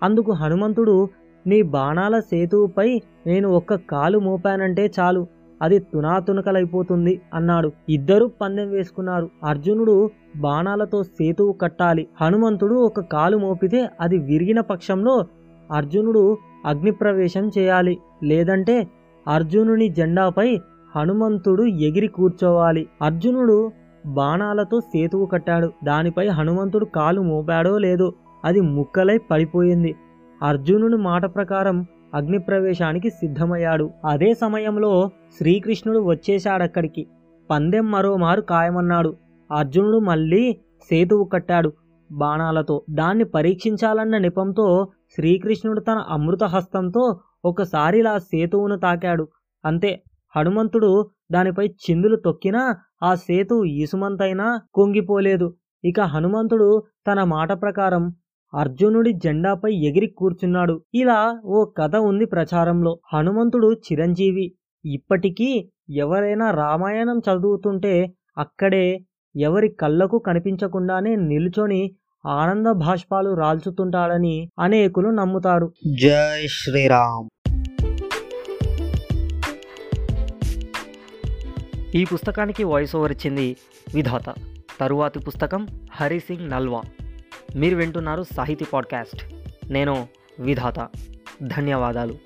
అందుకు 0.03 0.32
హనుమంతుడు 0.32 1.10
నీ 1.47 1.62
బాణాల 1.62 2.20
సేతువుపై 2.20 3.01
నేను 3.28 3.49
ఒక్క 3.49 3.76
కాలు 3.76 4.20
మోపానంటే 4.20 4.91
చాలు. 4.99 5.28
అది 5.62 5.80
తునాతునకలైపోతుంది 5.80 7.22
అన్నాడు. 7.34 7.72
ఇద్దరు 7.89 8.32
పందెం 8.41 8.70
వేసుకున్నారు. 8.70 9.30
అర్జునుడు 9.43 10.10
బాణాలతో 10.38 11.03
సేతువు 11.03 11.51
కట్టాలి. 11.51 12.08
హనుమంతుడు 12.22 12.76
ఒక 12.76 12.99
కాలు 12.99 13.38
మోపితే 13.38 13.89
అది 14.01 14.18
విరిగిన 14.18 14.60
పక్షంలో 14.60 15.26
అర్జునుడు 15.72 16.38
అగ్నిప్రవేశం 16.66 17.51
చేయాలి. 17.58 17.97
లేదంటే 18.24 18.88
అర్జునుని 19.28 19.89
జెండాపై 19.89 20.60
హనుమంతుడు 20.96 21.64
ఎగిరి 21.64 22.08
కూర్చోవాలి. 22.08 22.88
అర్జునుడు 23.02 23.72
బాణాలతో 24.06 24.80
సేతువు 24.80 25.26
కట్టాడు. 25.26 25.74
దానిపై 25.84 26.28
హనుమంతుడు 26.28 26.86
కాలు 26.86 27.22
మోపాడో 27.22 27.78
లేదో 27.78 28.14
అది 28.46 28.62
ముక్కలై 28.62 29.18
పడిపోయింది. 29.18 29.96
అర్జునుని 30.44 30.98
మాట 30.98 31.36
ప్రకారం 31.36 31.86
అగ్నిప్రవేశానికి 32.14 33.10
సిద్ధమయ్యాడు. 33.10 33.90
అదే 34.06 34.34
సమయంలో 34.34 35.12
శ్రీకృష్ణుడు 35.38 36.00
వచ్చేశాడక్కడికి. 36.00 37.08
పందెం 37.50 37.92
మరోమారు 37.92 38.42
ఖాయమన్నాడు. 38.42 39.16
అర్జునుడు 39.52 39.98
మళ్ళీ 39.98 40.58
సేతువు 40.90 41.24
కట్టాడు 41.24 41.74
బాణాలతో. 42.12 42.82
దాన్ని 42.90 43.24
పరీక్షించాలన్న 43.24 44.18
నిపంతో 44.18 44.88
శ్రీకృష్ణుడు 45.16 45.80
తన 45.80 46.04
అమృత 46.10 46.44
హస్తంతో 46.44 47.20
ఒకసారిలా 47.46 48.18
సేతువును 48.18 48.78
తాకాడు. 48.78 49.28
అంతే 49.66 50.04
హనుమంతుడు 50.38 50.92
దానిపై 51.32 51.66
చిందులు 51.86 52.18
తొక్కినా 52.26 52.62
ఆ 53.04 53.12
సేతు 53.16 53.56
ఈసుమంతైనా 53.78 54.48
కుంగిపోలేదు. 54.74 55.48
ఇక 55.84 56.00
హనుమంతుడు 56.14 56.70
తన 57.08 57.24
మాట 57.34 57.52
ప్రకారం 57.62 58.06
అర్జునుడి 58.54 59.12
జెండాపై 59.24 59.72
ఎగిరి 59.90 60.08
కూర్చున్నాడు. 60.18 60.76
ఇలా 60.96 61.18
ఓ 61.46 61.66
కథ 61.78 61.96
ఉంది 62.10 62.26
ప్రచారంలో. 62.26 62.94
హనుమంతుడు 63.14 63.70
చిరంజీవి 63.88 64.46
ఇప్పటికీ 64.86 65.50
ఎవరైనా 65.98 66.52
రామాయణం 66.52 67.20
చదువుతుంటే 67.28 67.94
అక్కడే 68.38 68.86
ఎవరి 69.36 69.70
కళ్ళకు 69.82 70.18
కనిపించకుండానే 70.20 71.16
నిల్చొని 71.16 71.82
ఆనంద 72.26 72.68
భాష్పాలు 72.84 73.32
రాల్చుతుంటాడని 73.34 74.36
అనేకులు 74.60 75.10
నమ్ముతారు. 75.10 75.68
జై 76.04 76.48
శ్రీరామ్. 76.58 77.28
ఈ 81.96 82.06
పుస్తకానికి 82.06 82.64
వాయిస్ 82.64 82.96
ఓవర్ 82.96 83.12
ఇచ్చింది 83.12 83.56
విధాత. 83.94 84.36
తరువాతి 84.80 85.20
పుస్తకం 85.20 85.68
హరి 85.92 86.20
సింగ్ 86.20 86.50
నల్వా. 86.50 86.82
మీరు 87.56 87.76
వింటున్నారు 87.76 88.24
సాహితీ 88.24 88.66
పాడ్కాస్ట్. 88.66 89.34
నేను 89.72 90.08
విధాత. 90.40 90.90
ధన్యవాదాలు. 91.44 92.18